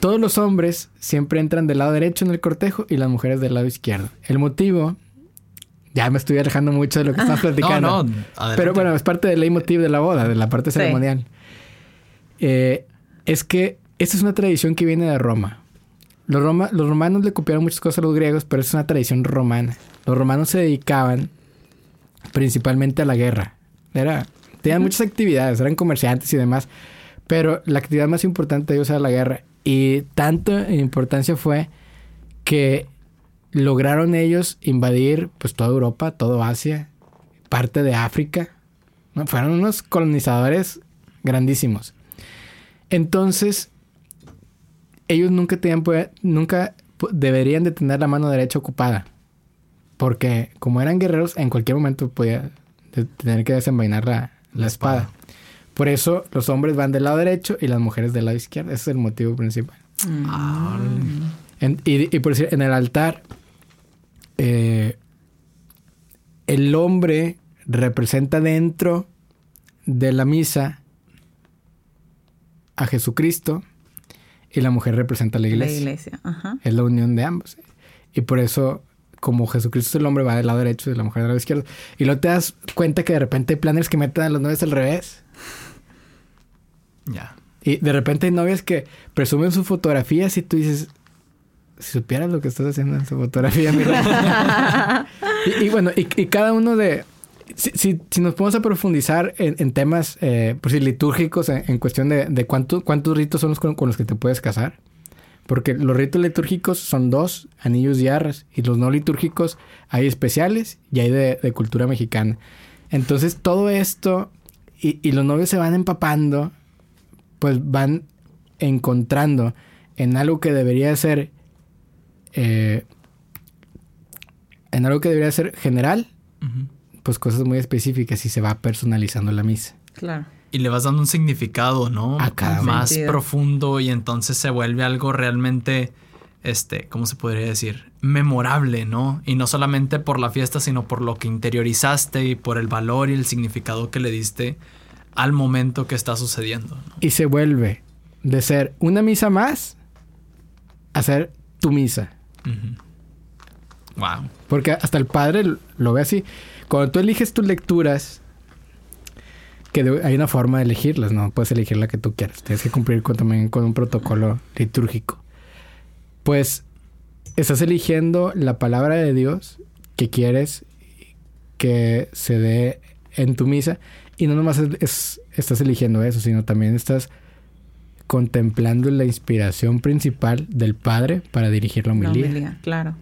[0.00, 3.54] Todos los hombres siempre entran del lado derecho en el cortejo y las mujeres del
[3.54, 4.08] lado izquierdo.
[4.24, 4.96] El motivo...
[5.94, 7.86] Ya me estoy alejando mucho de lo que estás platicando.
[7.86, 11.26] No, no, Pero bueno, es parte del leitmotiv de la boda, de la parte ceremonial.
[12.38, 12.86] Eh,
[13.26, 15.61] es que esta es una tradición que viene de Roma.
[16.32, 19.76] Los, los romanos le copiaron muchas cosas a los griegos, pero es una tradición romana.
[20.06, 21.30] Los romanos se dedicaban
[22.32, 23.54] principalmente a la guerra.
[23.94, 24.26] Era,
[24.62, 26.68] tenían muchas actividades, eran comerciantes y demás,
[27.26, 29.42] pero la actividad más importante de ellos era la guerra.
[29.64, 31.68] Y tanto en importancia fue
[32.44, 32.86] que
[33.52, 36.88] lograron ellos invadir pues toda Europa, todo Asia,
[37.48, 38.48] parte de África.
[39.26, 40.80] Fueron unos colonizadores
[41.22, 41.94] grandísimos.
[42.88, 43.70] Entonces,
[45.12, 45.82] ellos nunca tenían,
[46.22, 46.74] nunca
[47.10, 49.06] deberían de tener la mano derecha ocupada.
[49.96, 52.50] Porque como eran guerreros, en cualquier momento podía
[53.16, 54.06] tener que desenvainar
[54.54, 55.10] la, espada.
[55.74, 58.72] Por eso los hombres van del lado derecho y las mujeres del lado izquierdo.
[58.72, 59.78] Ese es el motivo principal.
[61.84, 63.22] y, por decir, en el altar,
[64.38, 64.98] eh,
[66.46, 69.06] el hombre representa dentro
[69.86, 70.80] de la misa
[72.76, 73.62] a Jesucristo
[74.52, 75.74] y la mujer representa a la iglesia.
[75.76, 76.58] La iglesia, ajá.
[76.62, 77.56] Es la unión de ambos.
[78.14, 78.82] Y por eso,
[79.20, 81.64] como Jesucristo es el hombre, va del lado derecho y la mujer del lado izquierdo.
[81.98, 84.62] Y luego te das cuenta que de repente hay planes que meten a los novios
[84.62, 85.22] al revés.
[87.06, 87.36] Ya.
[87.62, 88.84] Y de repente hay novias que
[89.14, 90.88] presumen sus fotografías y tú dices,
[91.78, 95.06] si supieras lo que estás haciendo en su fotografía, mira.
[95.60, 97.04] y, bueno, y, cada uno de,
[97.56, 102.46] si, si, nos podemos a profundizar en, temas eh, pues, litúrgicos, en, cuestión de, de
[102.46, 104.78] cuánto, cuántos ritos son los con, los que te puedes casar,
[105.46, 110.78] porque los ritos litúrgicos son dos, anillos y arras, y los no litúrgicos hay especiales
[110.92, 112.38] y hay de, cultura mexicana.
[112.90, 114.30] Entonces todo esto,
[114.80, 116.52] y, y, los novios se van empapando,
[117.38, 118.04] pues van
[118.58, 119.54] encontrando
[119.96, 121.30] en algo que debería ser,
[122.32, 122.84] eh,
[124.70, 126.08] en algo que debería ser general,
[127.02, 129.74] pues cosas muy específicas y se va personalizando la misa.
[129.94, 130.26] Claro.
[130.50, 132.20] Y le vas dando un significado, ¿no?
[132.20, 135.92] A cada Más profundo y entonces se vuelve algo realmente,
[136.42, 137.90] este, ¿cómo se podría decir?
[138.02, 139.22] Memorable, ¿no?
[139.24, 143.08] Y no solamente por la fiesta, sino por lo que interiorizaste y por el valor
[143.08, 144.58] y el significado que le diste
[145.14, 146.78] al momento que está sucediendo.
[147.00, 147.82] Y se vuelve
[148.22, 149.76] de ser una misa más
[150.92, 152.10] a ser tu misa.
[153.96, 154.28] Wow.
[154.48, 155.44] Porque hasta el padre
[155.78, 156.24] lo ve así.
[156.72, 158.22] Cuando tú eliges tus lecturas,
[159.72, 162.42] que hay una forma de elegirlas, no puedes elegir la que tú quieras.
[162.42, 165.22] Tienes que cumplir con, también con un protocolo litúrgico.
[166.22, 166.64] Pues
[167.36, 169.58] estás eligiendo la palabra de Dios
[169.96, 170.64] que quieres
[171.58, 172.80] que se dé
[173.16, 173.78] en tu misa.
[174.16, 177.10] Y no nomás estás eligiendo eso, sino también estás
[178.06, 182.22] contemplando la inspiración principal del Padre para dirigir la homilía.
[182.22, 182.96] La homilía, claro.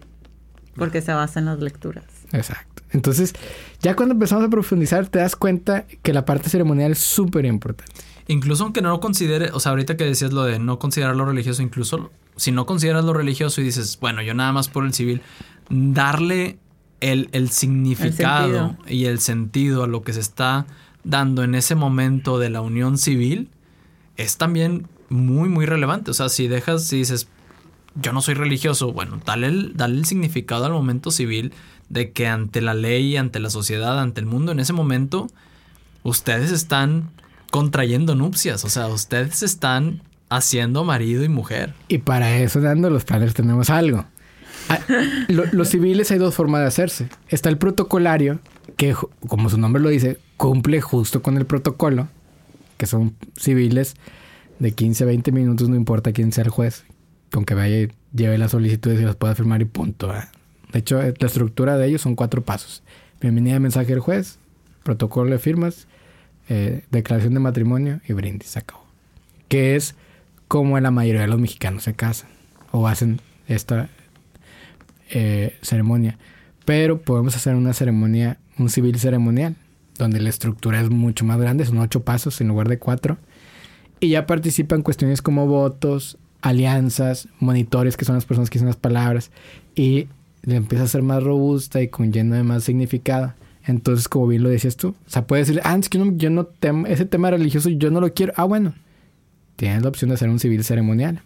[0.74, 2.06] Porque se basa en las lecturas.
[2.32, 2.79] Exacto.
[2.92, 3.34] Entonces,
[3.80, 7.92] ya cuando empezamos a profundizar, te das cuenta que la parte ceremonial es súper importante.
[8.26, 11.24] Incluso aunque no lo considere, o sea, ahorita que decías lo de no considerar lo
[11.24, 14.94] religioso, incluso si no consideras lo religioso y dices, bueno, yo nada más por el
[14.94, 15.20] civil,
[15.68, 16.58] darle
[17.00, 20.66] el, significado y el sentido a lo que se está
[21.02, 23.48] dando en ese momento de la unión civil
[24.16, 26.10] es también muy, muy relevante.
[26.10, 27.28] O sea, si dejas, si dices,
[27.94, 31.52] yo no soy religioso, bueno, dale el, dale el significado al momento civil
[31.90, 35.26] de que ante la ley, ante la sociedad, ante el mundo, en ese momento,
[36.02, 37.10] ustedes están
[37.50, 41.74] contrayendo nupcias, o sea, ustedes están haciendo marido y mujer.
[41.88, 44.06] Y para eso, dando los planes, tenemos algo.
[44.68, 44.78] Ah,
[45.28, 47.08] los civiles hay dos formas de hacerse.
[47.28, 48.38] Está el protocolario,
[48.76, 48.94] que
[49.28, 52.08] como su nombre lo dice, cumple justo con el protocolo,
[52.76, 53.96] que son civiles
[54.60, 56.84] de 15 a 20 minutos, no importa quién sea el juez,
[57.32, 60.12] con que vaya y lleve las solicitudes y las pueda firmar y punto.
[60.72, 62.82] De hecho, la estructura de ellos son cuatro pasos.
[63.20, 64.38] Bienvenida de mensaje del juez,
[64.84, 65.88] protocolo de firmas,
[66.48, 68.50] eh, declaración de matrimonio y brindis.
[68.50, 68.84] Se acabó.
[69.48, 69.96] Que es
[70.46, 72.30] como la mayoría de los mexicanos se casan
[72.70, 73.88] o hacen esta
[75.10, 76.18] eh, ceremonia.
[76.64, 79.56] Pero podemos hacer una ceremonia, un civil ceremonial,
[79.98, 83.18] donde la estructura es mucho más grande, son ocho pasos en lugar de cuatro.
[83.98, 88.76] Y ya participan cuestiones como votos, alianzas, monitores, que son las personas que dicen las
[88.76, 89.30] palabras,
[89.74, 90.06] y
[90.42, 93.34] le empieza a ser más robusta y con lleno de más significado.
[93.66, 96.48] Entonces, como bien lo decías tú, o sea, puedes decir, ah, es que yo no
[96.86, 98.32] ese tema religioso yo no lo quiero.
[98.36, 98.74] Ah, bueno,
[99.56, 101.22] tienes la opción de hacer un civil ceremonial.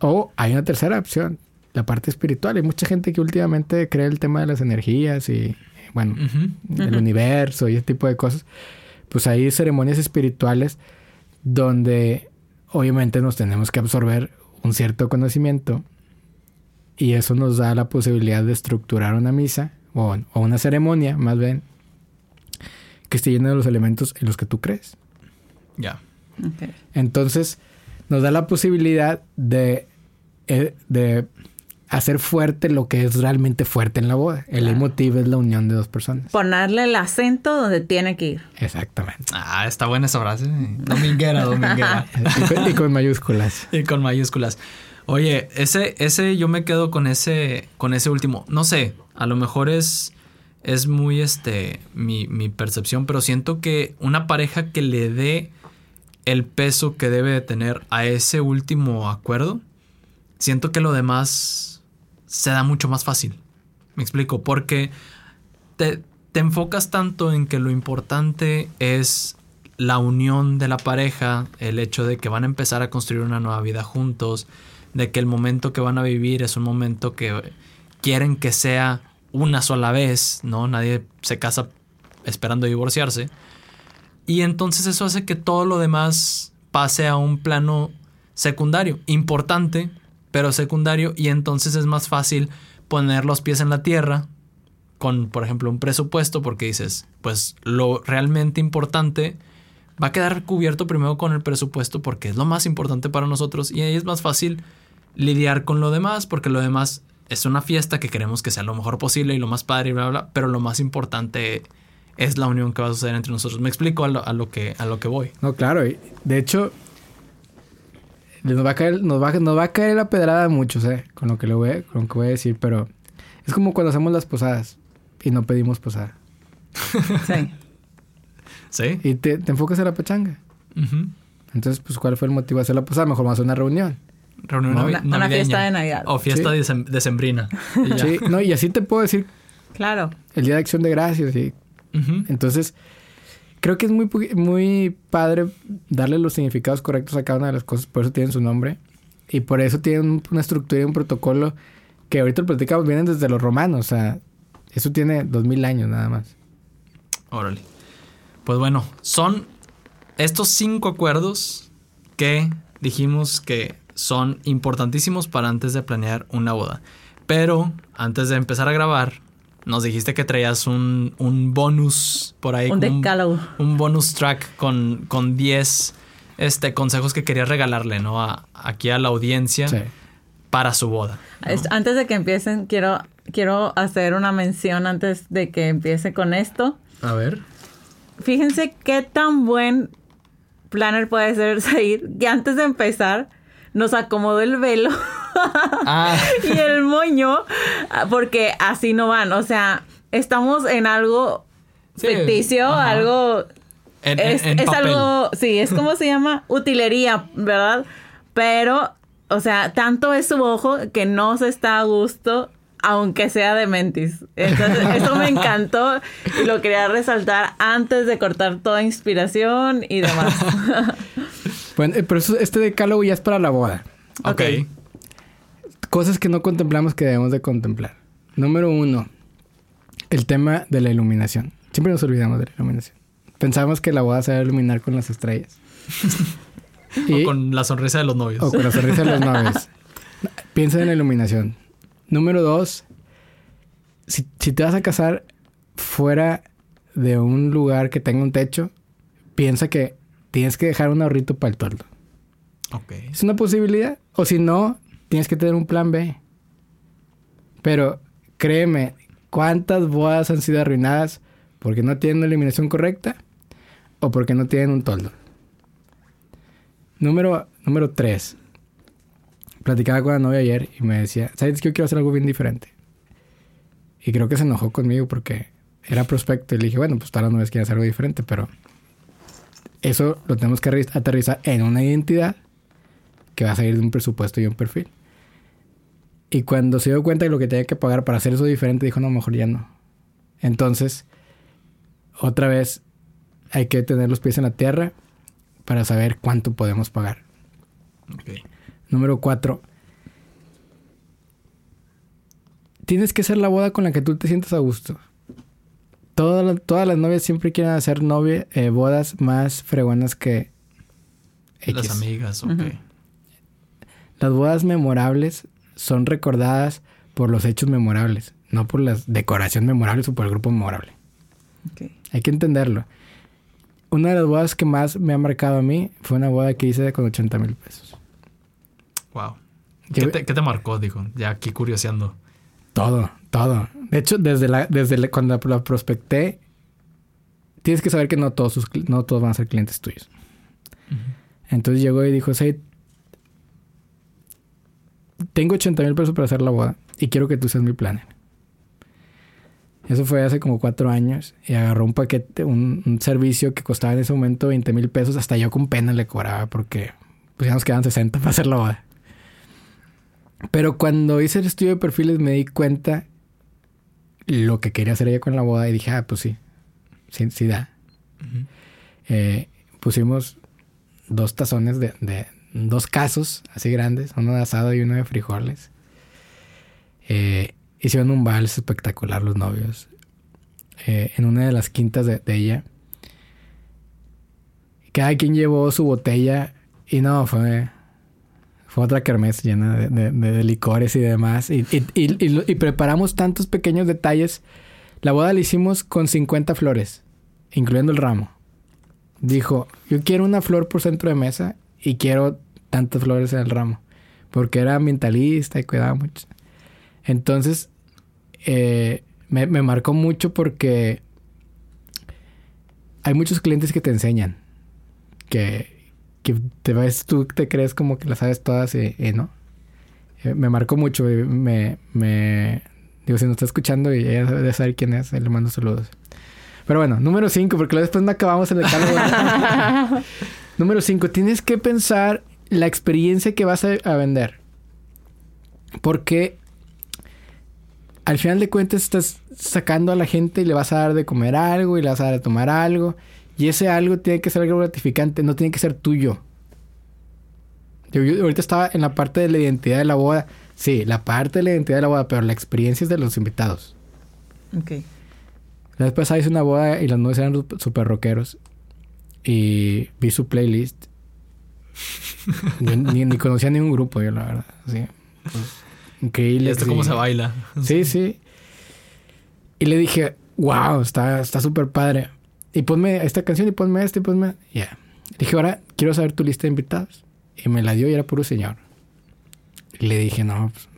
[0.00, 1.38] O hay una tercera opción,
[1.72, 2.56] la parte espiritual.
[2.56, 5.56] Hay mucha gente que últimamente cree el tema de las energías y,
[5.94, 6.16] bueno,
[6.76, 8.44] el universo y ese tipo de cosas.
[9.08, 10.78] Pues hay ceremonias espirituales
[11.44, 12.28] donde
[12.68, 14.30] obviamente nos tenemos que absorber
[14.62, 15.82] un cierto conocimiento
[17.02, 21.64] y eso nos da la posibilidad de estructurar una misa o, una ceremonia, más bien,
[23.08, 24.96] que esté llena de los elementos en los que tú crees.
[25.76, 25.98] Ya.
[26.94, 27.58] Entonces,
[28.08, 29.88] nos da la posibilidad de,
[30.46, 31.26] eh, de
[31.88, 34.44] hacer fuerte lo que es realmente fuerte en la boda.
[34.46, 36.30] El emotivo es la unión de dos personas.
[36.30, 38.42] Ponerle el acento donde tiene que ir.
[38.58, 39.24] Exactamente.
[39.32, 40.46] Ah, está buena esa frase.
[40.46, 42.06] Dominguera, dominguera.
[42.68, 43.66] y, con, mayúsculas.
[43.72, 44.56] Y con mayúsculas.
[45.06, 48.44] Oye, ese, ese, yo me quedo con ese, con ese último.
[48.48, 50.12] No sé, a lo mejor es,
[50.62, 55.50] es muy este, mi, mi percepción, pero siento que una pareja que le dé
[56.24, 59.60] el peso que debe de tener a ese último acuerdo,
[60.38, 61.82] siento que lo demás
[62.26, 63.34] se da mucho más fácil.
[63.96, 64.90] Me explico, porque
[65.76, 66.00] te,
[66.30, 69.36] te enfocas tanto en que lo importante es
[69.76, 73.40] la unión de la pareja, el hecho de que van a empezar a construir una
[73.40, 74.46] nueva vida juntos,
[74.94, 77.52] de que el momento que van a vivir es un momento que
[78.00, 80.68] quieren que sea una sola vez, ¿no?
[80.68, 81.70] Nadie se casa
[82.24, 83.30] esperando divorciarse.
[84.26, 87.90] Y entonces eso hace que todo lo demás pase a un plano
[88.34, 89.90] secundario, importante,
[90.30, 92.48] pero secundario, y entonces es más fácil
[92.88, 94.28] poner los pies en la tierra
[94.98, 99.36] con, por ejemplo, un presupuesto, porque dices, pues lo realmente importante
[100.02, 103.70] va a quedar cubierto primero con el presupuesto porque es lo más importante para nosotros
[103.70, 104.62] y ahí es más fácil
[105.14, 108.74] lidiar con lo demás, porque lo demás es una fiesta que queremos que sea lo
[108.74, 111.62] mejor posible y lo más padre y bla, bla, pero lo más importante
[112.16, 113.60] es la unión que va a suceder entre nosotros.
[113.60, 115.30] Me explico a lo, que, a lo que voy.
[115.40, 115.82] No, claro.
[116.24, 116.72] De hecho,
[118.42, 121.04] nos va a caer, nos va, nos va a caer la pedrada a muchos, ¿eh?
[121.14, 122.88] Con lo que le voy, con lo que voy a decir, pero
[123.46, 124.78] es como cuando hacemos las posadas
[125.22, 126.16] y no pedimos posada.
[127.26, 127.50] Sí.
[128.70, 129.00] ¿Sí?
[129.02, 130.38] Y te, enfocas en la pechanga.
[131.54, 133.06] Entonces, pues, ¿cuál fue el motivo de hacer la posada?
[133.06, 133.98] Mejor a hacer una reunión.
[134.42, 136.02] Reunión una, fiesta de Navidad.
[136.06, 137.48] O fiesta de decembrina.
[137.96, 139.26] sí, no, y así te puedo decir.
[139.74, 140.10] Claro.
[140.34, 141.34] El Día de Acción de Gracias.
[141.36, 141.52] Y,
[142.28, 142.74] Entonces,
[143.60, 145.46] creo que es muy, muy padre
[145.88, 147.86] darle los significados correctos a cada una de las cosas.
[147.86, 148.78] Por eso tienen su nombre.
[149.28, 151.54] Y por eso tienen una estructura y un protocolo
[152.08, 153.80] que ahorita lo platicamos, vienen desde los romanos.
[153.80, 154.18] O sea,
[154.72, 156.36] eso tiene dos mil años nada más.
[157.30, 157.62] Órale.
[158.44, 159.46] Pues bueno, son
[160.18, 161.70] estos cinco acuerdos
[162.16, 166.82] que dijimos que son importantísimos para antes de planear una boda.
[167.26, 169.20] Pero antes de empezar a grabar,
[169.64, 172.70] nos dijiste que traías un, un bonus por ahí.
[172.70, 173.38] Un decálogo.
[173.58, 175.94] Un, bonus track con, con 10
[176.38, 178.22] este, consejos que querías regalarle, ¿no?
[178.22, 179.68] A, aquí a la audiencia
[180.50, 181.18] para su boda.
[181.70, 182.98] Antes de que empiecen, quiero,
[183.32, 186.76] quiero hacer una mención antes de que empiece con esto.
[187.00, 187.40] A ver.
[188.20, 189.90] Fíjense qué tan buen
[190.68, 193.28] planner puede ser Said, que antes de empezar
[193.74, 194.90] nos acomodó el velo
[195.86, 196.16] ah.
[196.42, 197.44] y el moño,
[198.10, 199.32] porque así no van.
[199.32, 201.44] O sea, estamos en algo
[201.96, 203.44] ficticio, algo...
[204.02, 207.84] es, algo, sí, es como se llama utilería, ¿verdad?
[208.34, 208.92] Pero,
[209.28, 212.50] o sea, tanto es su ojo que no se está a gusto
[212.82, 214.24] aunque sea de mentis.
[214.34, 216.00] Entonces, eso me encantó
[216.40, 220.34] y lo quería resaltar antes de cortar toda inspiración y demás.
[221.82, 223.82] Bueno, eh, pero este decálogo ya es para la boda.
[224.22, 224.40] Ok.
[225.90, 227.96] Cosas que no contemplamos que debemos de contemplar.
[228.36, 229.08] Número uno,
[230.08, 231.52] el tema de la iluminación.
[231.72, 232.96] Siempre nos olvidamos de la iluminación.
[233.38, 235.58] Pensamos que la boda se va a iluminar con las estrellas.
[237.10, 238.44] o con la sonrisa de los novios.
[238.44, 239.68] O con la sonrisa de los novios.
[240.54, 241.56] Piensa en la iluminación.
[242.06, 242.84] Número dos,
[244.06, 245.24] si, si te vas a casar
[245.74, 246.44] fuera
[246.94, 248.70] de un lugar que tenga un techo,
[249.34, 250.00] piensa que
[250.32, 251.84] tienes que dejar un ahorrito para el toldo.
[252.72, 252.92] Ok.
[253.12, 253.98] Es una posibilidad.
[254.14, 256.16] O si no, tienes que tener un plan B.
[257.60, 258.00] Pero
[258.38, 258.94] créeme,
[259.30, 261.20] ¿cuántas bodas han sido arruinadas
[261.60, 263.16] porque no tienen la iluminación correcta
[264.00, 265.12] o porque no tienen un toldo?
[266.98, 268.36] Número, número tres.
[269.62, 272.26] Platicaba con la novia ayer y me decía, ¿sabes que yo quiero hacer algo bien
[272.26, 272.72] diferente?
[274.04, 275.50] Y creo que se enojó conmigo porque
[275.84, 278.48] era prospecto y le dije, bueno, pues todas las novias quieren hacer algo diferente, pero
[279.82, 282.36] eso lo tenemos que aterrizar en una identidad
[283.34, 284.88] que va a salir de un presupuesto y un perfil.
[286.30, 288.86] Y cuando se dio cuenta de lo que tenía que pagar para hacer eso diferente,
[288.86, 289.68] dijo, no, mejor ya no.
[290.40, 291.04] Entonces,
[292.18, 292.82] otra vez,
[293.50, 294.92] hay que tener los pies en la tierra
[295.64, 297.18] para saber cuánto podemos pagar.
[298.88, 299.62] Número cuatro.
[302.86, 304.98] Tienes que ser la boda con la que tú te sientas a gusto.
[306.14, 310.50] Todas, todas las novias siempre quieren hacer novia, eh, bodas más fregonas que
[311.66, 312.62] Las amigas, ok.
[314.18, 316.82] Las bodas memorables son recordadas
[317.14, 320.92] por los hechos memorables, no por las decoraciones memorables o por el grupo memorable.
[322.12, 322.84] Hay que entenderlo.
[323.90, 326.66] Una de las bodas que más me ha marcado a mí fue una boda que
[326.66, 327.96] hice con 80 mil pesos.
[329.12, 329.36] Wow.
[329.92, 331.06] ¿Qué te, marcó, digo?
[331.14, 332.14] Ya aquí curioseando.
[332.72, 333.68] Todo, todo.
[333.92, 336.40] De hecho, desde la, desde cuando la prospecté,
[337.60, 340.08] tienes que saber que no todos sus, no todos van a ser clientes tuyos.
[341.50, 342.58] Entonces llegó y dijo, sí,
[345.34, 348.06] tengo 80 mil pesos para hacer la boda y quiero que tú seas mi planner.
[349.90, 353.98] Eso fue hace como cuatro años y agarró un paquete, un, servicio que costaba en
[353.98, 355.16] ese momento 20 mil pesos.
[355.16, 356.92] Hasta yo con pena le cobraba porque
[357.36, 358.84] pues ya nos quedan 60 para hacer la boda.
[360.50, 363.04] Pero cuando hice el estudio de perfiles me di cuenta
[364.32, 366.36] lo que quería hacer ella con la boda y dije, ah, pues sí,
[367.08, 367.70] sí, sí da.
[369.08, 369.48] Eh,
[369.80, 370.38] pusimos
[371.08, 375.70] dos tazones de, dos casos así grandes, uno de asado y uno de frijoles.
[377.08, 379.88] Eh, hicieron un vals espectacular los novios.
[380.86, 382.64] Eh, en una de las quintas de, ella.
[384.92, 386.54] Cada quien llevó su botella
[386.86, 387.68] y no, fue,
[388.72, 391.50] fue otra kermés llena de, licores y demás.
[391.50, 394.40] Y, y, preparamos tantos pequeños detalles.
[395.02, 397.02] La boda la hicimos con 50 flores,
[397.52, 398.30] incluyendo el ramo.
[399.20, 403.50] Dijo, yo quiero una flor por centro de mesa y quiero tantas flores en el
[403.50, 403.78] ramo.
[404.30, 406.26] Porque era ambientalista y cuidaba mucho.
[407.04, 407.68] Entonces,
[408.46, 411.02] eh, me, marcó mucho porque
[413.02, 414.38] hay muchos clientes que te enseñan.
[415.28, 415.71] Que,
[416.22, 419.30] que te ves, tú te crees como que las sabes todas y, no.
[420.24, 421.04] Eh, me marcó mucho.
[421.04, 422.62] Me, me,
[423.06, 425.88] digo, si nos está escuchando y ella debe saber quién es, le mando saludos.
[426.66, 430.02] Pero bueno, número 5, porque después no acabamos el decálogo.
[430.58, 434.38] número 5, tienes que pensar la experiencia que vas a, vender.
[435.80, 436.38] Porque
[438.04, 441.04] al final de cuentas estás sacando a la gente y le vas a dar de
[441.04, 442.94] comer algo y le vas a dar de tomar algo.
[443.42, 446.20] Y ese algo tiene que ser algo gratificante, no tiene que ser tuyo.
[447.90, 450.28] Yo, ahorita estaba en la parte de la identidad de la boda.
[450.54, 453.16] Sí, la parte de la identidad de la boda, pero la experiencia es de los
[453.16, 453.74] invitados.
[454.56, 454.70] Ok.
[455.76, 458.38] La vez pasada hice una boda y las nueve eran super rockeros.
[459.24, 460.86] Y vi su playlist
[462.60, 464.44] ni, conocía ningún grupo yo, la verdad.
[464.68, 464.86] Sí.
[465.24, 465.34] Pues,
[466.00, 466.50] increíble.
[466.50, 467.34] ¿Y esto cómo se baila?
[467.60, 468.20] Sí, sí.
[469.58, 472.10] Y le dije, wow, está súper padre.
[472.52, 474.34] Y ponme esta canción y ponme esta y ponme...
[474.52, 474.78] Ya.
[475.18, 477.04] Dije, ahora quiero saber tu lista de invitados.
[477.36, 478.56] Y me la dio y era puro señor.
[479.78, 480.68] Y le dije, no, pues,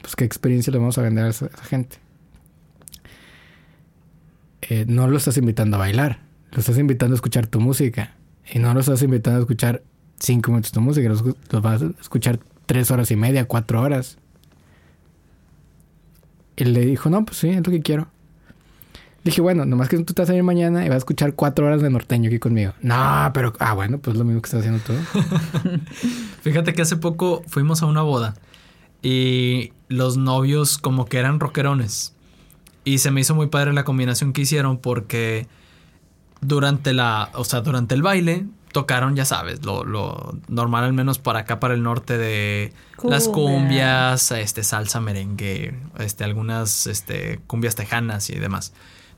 [0.00, 1.98] pues qué experiencia le vamos a vender a esa, gente.
[4.62, 6.20] Eh, no lo estás invitando a bailar.
[6.50, 8.16] Lo estás invitando a escuchar tu música.
[8.52, 9.82] Y no lo estás invitando a escuchar
[10.18, 11.22] cinco minutos de música, los,
[11.62, 14.18] vas a escuchar tres horas y media, cuatro horas.
[16.56, 18.08] Y le dijo, no, pues sí, es lo que quiero.
[19.24, 21.66] Dije, bueno, nomás que tú te vas a ir mañana y vas a escuchar cuatro
[21.66, 22.74] horas de norteño aquí conmigo.
[22.82, 24.92] No, pero, ah, bueno, pues lo mismo que estás haciendo tú.
[26.42, 28.34] Fíjate que hace poco fuimos a una boda
[29.02, 32.14] y los novios como que eran rockerones.
[32.84, 35.46] Y se me hizo muy padre la combinación que hicieron porque
[36.42, 41.18] durante la, o sea, durante el baile tocaron, ya sabes, lo, lo normal al menos
[41.18, 47.74] para acá, para el norte de las cumbias, este, salsa, merengue, este, algunas este, cumbias
[47.74, 48.74] tejanas y demás.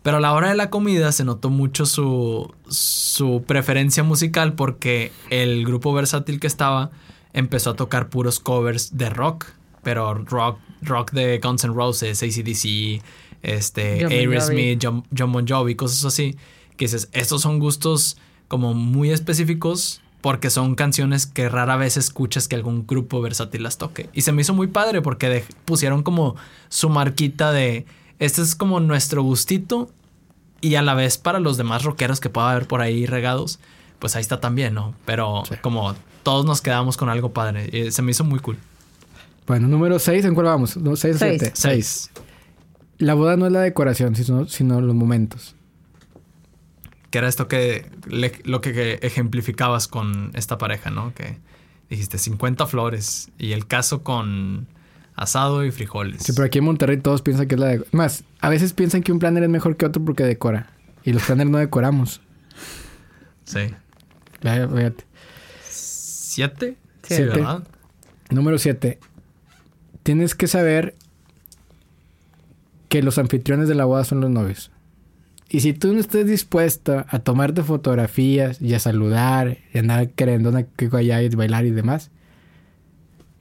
[0.07, 5.11] Pero a la hora de la comida se notó mucho su, su preferencia musical porque
[5.31, 6.93] el grupo versátil que estaba
[7.33, 9.47] empezó a tocar puros covers de rock,
[9.83, 13.03] pero rock, rock de Guns N' Roses, ACDC,
[13.43, 16.37] este, Aerosmith, John, John Bon Jovi, cosas así.
[16.77, 22.47] Que dices, estos son gustos como muy específicos porque son canciones que rara vez escuchas
[22.47, 24.09] que algún grupo versátil las toque.
[24.13, 26.37] Y se me hizo muy padre porque pusieron como
[26.69, 27.87] su marquita de,
[28.19, 29.91] este es como nuestro gustito
[30.61, 33.59] y a la vez para los demás rockeros que pueda haber por ahí regados,
[33.99, 34.95] pues ahí está también, ¿no?
[35.05, 37.69] Pero como todos nos quedamos con algo padre.
[37.73, 38.57] y se me hizo muy cool.
[39.47, 40.77] Bueno, número 6, ¿en cuál vamos?
[40.77, 41.17] ¿6 o Seis.
[41.19, 41.51] 7?
[41.55, 42.11] Seis.
[42.99, 45.55] La boda no es la decoración, sino, sino los momentos.
[47.11, 51.15] Que era esto que le- lo que, que ejemplificabas con esta pareja, ¿no?
[51.15, 51.39] Que
[51.89, 54.67] dijiste 50 flores y el caso con
[55.17, 56.23] asado y frijoles.
[56.23, 57.85] Sí, pero aquí en Monterrey todos piensan que es la de...
[57.93, 60.71] Más, a veces piensan que un planner es mejor que otro porque decora.
[61.05, 62.21] Y los planners no decoramos.
[63.45, 63.61] Sí.
[64.43, 65.05] Vaya- Fíjate.
[65.69, 66.77] ¿Siete?
[67.03, 67.25] Sí, Siete.
[67.31, 67.65] ¿verdad?
[68.31, 68.99] Número 7.
[70.03, 70.95] Tienes que saber
[72.89, 74.71] que los anfitriones de la boda son los novios.
[75.49, 80.53] Y si tú no estés dispuesto a tomarte fotografías y a saludar y andar queriendo
[80.77, 82.11] que allá y bailar y demás,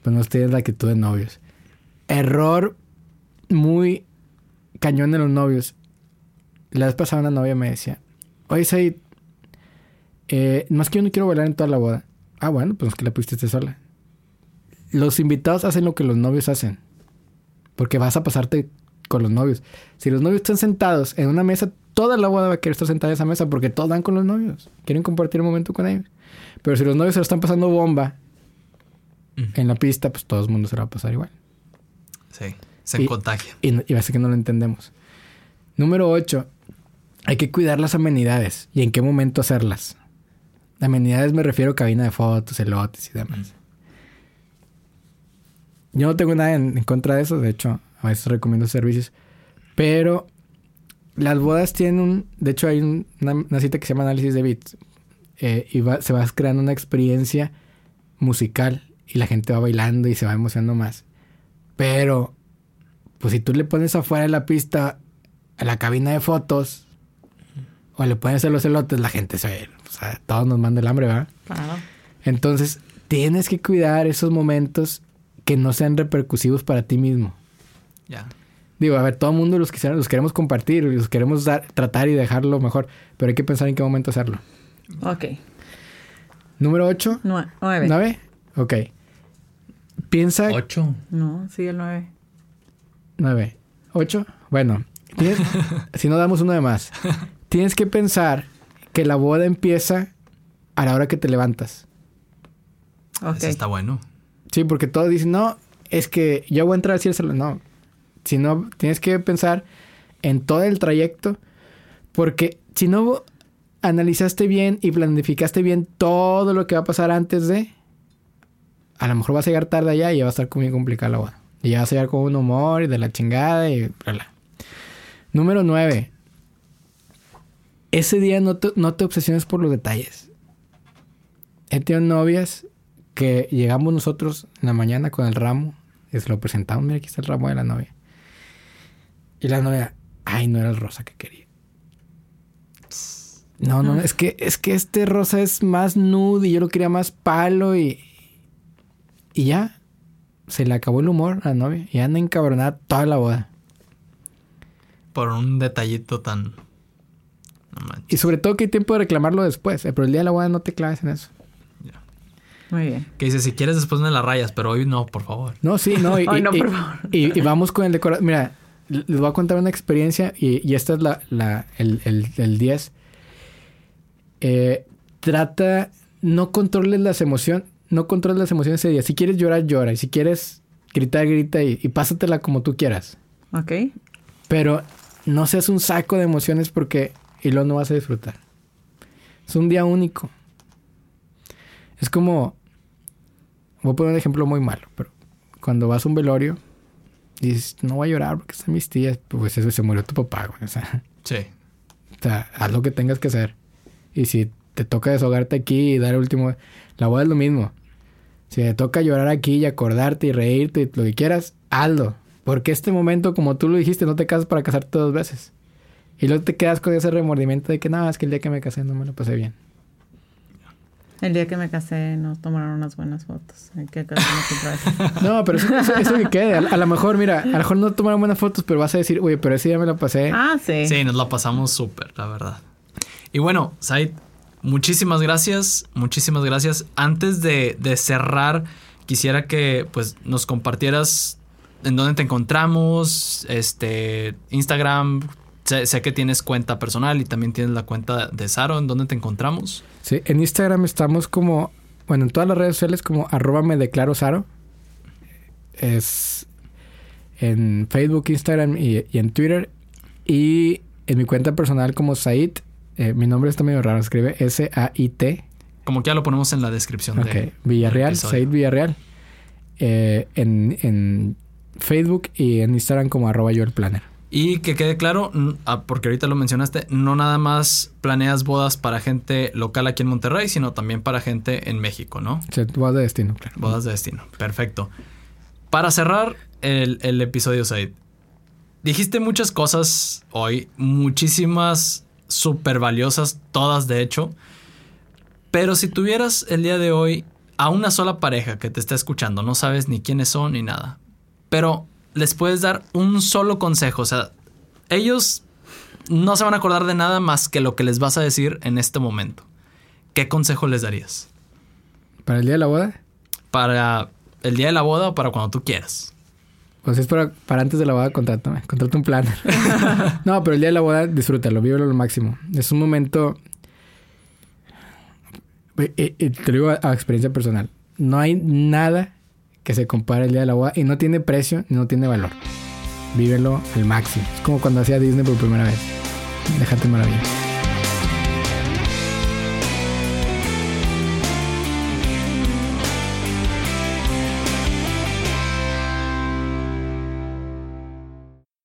[0.02, 1.40] pues no tienes la actitud de novios.
[2.08, 2.76] Error
[3.48, 4.04] muy
[4.80, 5.74] cañón de los novios.
[6.70, 8.00] La vez pasada una novia me decía,
[8.48, 8.94] oye Said,
[10.28, 12.04] eh, más que yo no quiero bailar en toda la boda.
[12.40, 13.78] Ah, bueno, pues es que la pusiste sola
[14.92, 16.78] los invitados hacen lo que los novios hacen.
[17.74, 18.68] Porque vas a pasarte
[19.08, 19.62] con los novios.
[19.98, 22.88] Si los novios están sentados en una mesa, toda la boda va a querer estar
[22.88, 24.70] sentada en esa mesa porque todos van con los novios.
[24.84, 26.06] Quieren compartir un momento con ellos.
[26.62, 28.16] Pero si los novios se lo están pasando bomba
[29.36, 31.30] en la pista, pues todo el mundo se lo va a pasar igual.
[32.38, 32.54] Sí.
[32.84, 33.56] Se Y- contagia.
[33.62, 34.92] Y, y ser que no lo entendemos.
[35.76, 36.46] Número 8.
[37.24, 38.68] Hay que cuidar las amenidades.
[38.72, 39.96] ¿Y en qué momento hacerlas?
[40.80, 43.52] Amenidades me refiero a cabina de fotos, elotes y demás.
[45.92, 47.38] Yo no tengo nada en, en contra de eso.
[47.40, 49.12] De hecho, a veces recomiendo servicios.
[49.74, 50.26] Pero
[51.16, 52.26] las bodas tienen un...
[52.38, 54.76] De hecho, hay un- una, una cita que se llama análisis de bits.
[55.38, 57.52] Eh, y va- se va creando una experiencia
[58.18, 58.82] musical.
[59.06, 61.04] Y la gente va bailando y se va emocionando más.
[61.76, 62.34] Pero
[63.18, 64.98] pues si tú le pones afuera de la pista
[65.58, 66.86] a la cabina de fotos
[67.96, 70.86] o le pones a los elotes, la gente se o sea, todos nos manda el
[70.86, 71.28] hambre, ¿verdad?
[71.46, 71.74] Claro.
[72.24, 75.02] Entonces, tienes que cuidar esos momentos
[75.44, 77.32] que no sean repercusivos para ti mismo.
[78.08, 78.26] Ya.
[78.78, 82.08] Digo, a ver, todo el mundo los, quisiera- los queremos compartir, los queremos dar, tratar
[82.08, 84.38] y dejarlo mejor, pero hay que pensar en qué momento hacerlo.
[85.02, 85.24] Ok.
[86.58, 87.86] Número 8, Nue- nueve.
[87.88, 88.18] 9,
[88.56, 88.74] ok.
[90.16, 90.94] Piensa Ocho.
[91.10, 92.08] No, sí, el nueve.
[93.18, 93.56] 9.
[93.92, 94.24] 8.
[94.48, 94.82] Bueno,
[95.14, 95.38] tienes-
[95.94, 96.90] si no damos uno de más.
[97.50, 98.46] Tienes que pensar
[98.94, 100.14] que la boda empieza
[100.74, 101.86] a la hora que te levantas.
[103.36, 104.00] Ese está bueno.
[104.52, 105.58] Sí, porque todos dicen, no,
[105.90, 107.36] es que yo voy a entrar al salón.
[107.36, 107.60] No.
[108.24, 109.64] Si no, tienes que pensar
[110.22, 111.36] en todo el trayecto.
[112.12, 113.22] Porque si no
[113.82, 117.70] analizaste bien y planificaste bien todo lo que va a pasar antes de,
[118.98, 121.10] a lo mejor vas a llegar tarde allá y ya va a estar muy complicada
[121.10, 121.40] la boda.
[121.62, 124.32] Y ya vas a llegar con un humor y de la chingada y bla, bla.
[125.32, 126.10] Número 9.
[127.92, 130.30] Ese día no te, no te obsesiones por los detalles.
[131.70, 132.66] He tenido novias
[133.14, 135.74] que llegamos nosotros en la mañana con el ramo
[136.12, 136.84] y se lo presentamos.
[136.84, 137.94] Mira, aquí está el ramo de la novia.
[139.40, 139.94] Y la novia,
[140.24, 141.46] ay, no era el rosa que quería.
[143.58, 146.88] No, no, es que, es que este rosa es más nude y yo lo quería
[146.88, 148.00] más palo y.
[149.36, 149.78] Y ya.
[150.48, 153.48] Se le acabó el humor a la novia y anda encabronada toda la boda.
[155.12, 156.44] Por un detallito tan.
[157.72, 158.04] No manches.
[158.08, 159.84] Y sobre todo que hay tiempo de reclamarlo después.
[159.84, 161.28] eh, Pero el día de la boda no te claves en eso.
[162.70, 163.06] Muy bien.
[163.18, 165.54] Que dice, si quieres después me la rayas, pero hoy no, por favor.
[165.62, 166.18] No, sí, no.
[166.18, 166.98] Y, Ay, no, y- por favor.
[167.12, 168.22] y- y vamos con el decorado.
[168.22, 168.52] Mira,
[168.88, 172.58] les voy a contar una experiencia y, y esta es la, la- el, el, el
[172.58, 172.92] 10.
[174.40, 174.84] Eh,
[175.20, 175.90] trata,
[176.22, 179.02] no controles las emociones, no controles las emociones ese día.
[179.02, 179.92] Si quieres llorar, llora.
[179.92, 180.62] Y si quieres
[180.94, 183.18] gritar, grita y, y pásatela como tú quieras.
[183.52, 183.72] Ok.
[184.48, 184.82] Pero
[185.24, 188.34] no seas un saco de emociones porque y luego no vas a disfrutar.
[189.46, 190.30] Es un día único.
[192.00, 192.56] Es como,
[193.82, 195.10] voy a poner un ejemplo muy malo, pero
[195.60, 196.58] cuando vas a un velorio
[197.40, 200.14] y dices, no voy a llorar porque están mis tías, pues eso se murió tu
[200.14, 200.62] papá, güey.
[200.64, 201.36] O sea, Sí.
[202.18, 203.54] o sea, haz lo que tengas que hacer.
[204.14, 206.54] Y si te toca desahogarte aquí y dar el último,
[206.98, 207.72] la boda es lo mismo.
[208.48, 212.14] Si te toca llorar aquí y acordarte y reírte y lo que quieras, hazlo.
[212.44, 215.52] Porque este momento, como tú lo dijiste, no te casas para casarte dos veces.
[216.18, 218.50] Y luego te quedas con ese remordimiento de que nada, es que el día que
[218.50, 219.54] me casé no me lo pasé bien.
[221.22, 223.70] El día que me casé no tomaron unas buenas fotos.
[223.76, 224.04] Hay que
[225.22, 226.54] No, pero eso, eso, eso que quede.
[226.54, 228.98] A, a, lo mejor, mira, a lo mejor no tomaron buenas fotos, pero vas a
[228.98, 230.30] decir, oye, pero ese día me lo pasé.
[230.32, 230.86] Ah, sí.
[230.86, 232.58] Sí, nos la pasamos súper, la verdad.
[233.32, 234.10] Y bueno, Said,
[234.66, 235.86] muchísimas gracias.
[235.94, 236.84] Muchísimas gracias.
[236.96, 238.64] Antes de, de cerrar,
[239.06, 241.38] quisiera que pues nos compartieras
[241.84, 245.20] en dónde te encontramos, este, Instagram,
[245.66, 248.78] Sé, que tienes cuenta personal y también tienes la cuenta de Saro.
[248.78, 249.82] ¿En dónde te encontramos?
[250.02, 251.72] Sí, en Instagram estamos como,
[252.06, 254.44] bueno, en todas las redes sociales como arroba me declaro Saro.
[255.72, 256.46] Es
[257.40, 259.68] en Facebook, Instagram y, en Twitter.
[260.24, 262.58] Y en mi cuenta personal como Said.
[262.96, 265.44] Eh, mi nombre está medio raro, escribe S-A-I-T.
[265.84, 268.96] Como que ya lo ponemos en la descripción Ok, Villarreal, Said Villarreal.
[269.78, 271.36] Eh, en, en
[271.78, 274.02] Facebook y en Instagram como arroba yo el planner.
[274.30, 275.30] Y que quede claro,
[275.66, 280.08] ah, porque ahorita lo mencionaste, no nada más planeas bodas para gente local aquí en
[280.08, 282.40] Monterrey, sino también para gente en México, ¿no?
[282.52, 283.54] Sí, bodas de destino, claro.
[283.58, 284.90] Bodas de destino, perfecto.
[285.70, 287.90] Para cerrar el, el episodio, Said,
[288.82, 294.30] dijiste muchas cosas hoy, muchísimas súper valiosas, todas de hecho.
[295.50, 297.24] Pero si tuvieras el día de hoy
[297.56, 300.98] a una sola pareja que te está escuchando, no sabes ni quiénes son ni nada,
[301.48, 304.02] pero les puedes dar un solo consejo.
[304.02, 304.32] O sea,
[304.88, 305.42] ellos
[306.08, 308.58] no se van a acordar de nada más que lo que les vas a decir
[308.62, 309.44] en este momento.
[310.14, 311.28] ¿Qué consejo les darías?
[312.24, 313.00] ¿Para el día de la boda?
[313.50, 314.10] Para
[314.42, 316.15] el día de la boda o para cuando tú quieras.
[316.86, 318.62] Pues es para, para antes de la boda, contrátame.
[318.64, 319.24] Contrata un plan.
[320.24, 322.38] no, pero el día de la boda, disfrútalo, vívelo al máximo.
[322.54, 323.36] Es un momento.
[325.78, 327.70] Eh, eh, te lo digo a experiencia personal.
[327.98, 329.14] No hay nada
[329.64, 332.30] que se compara el día de la boda y no tiene precio no tiene valor.
[333.16, 334.24] Vívelo al máximo.
[334.36, 335.80] Es como cuando hacía Disney por primera vez.
[336.60, 337.45] Déjate maravillar.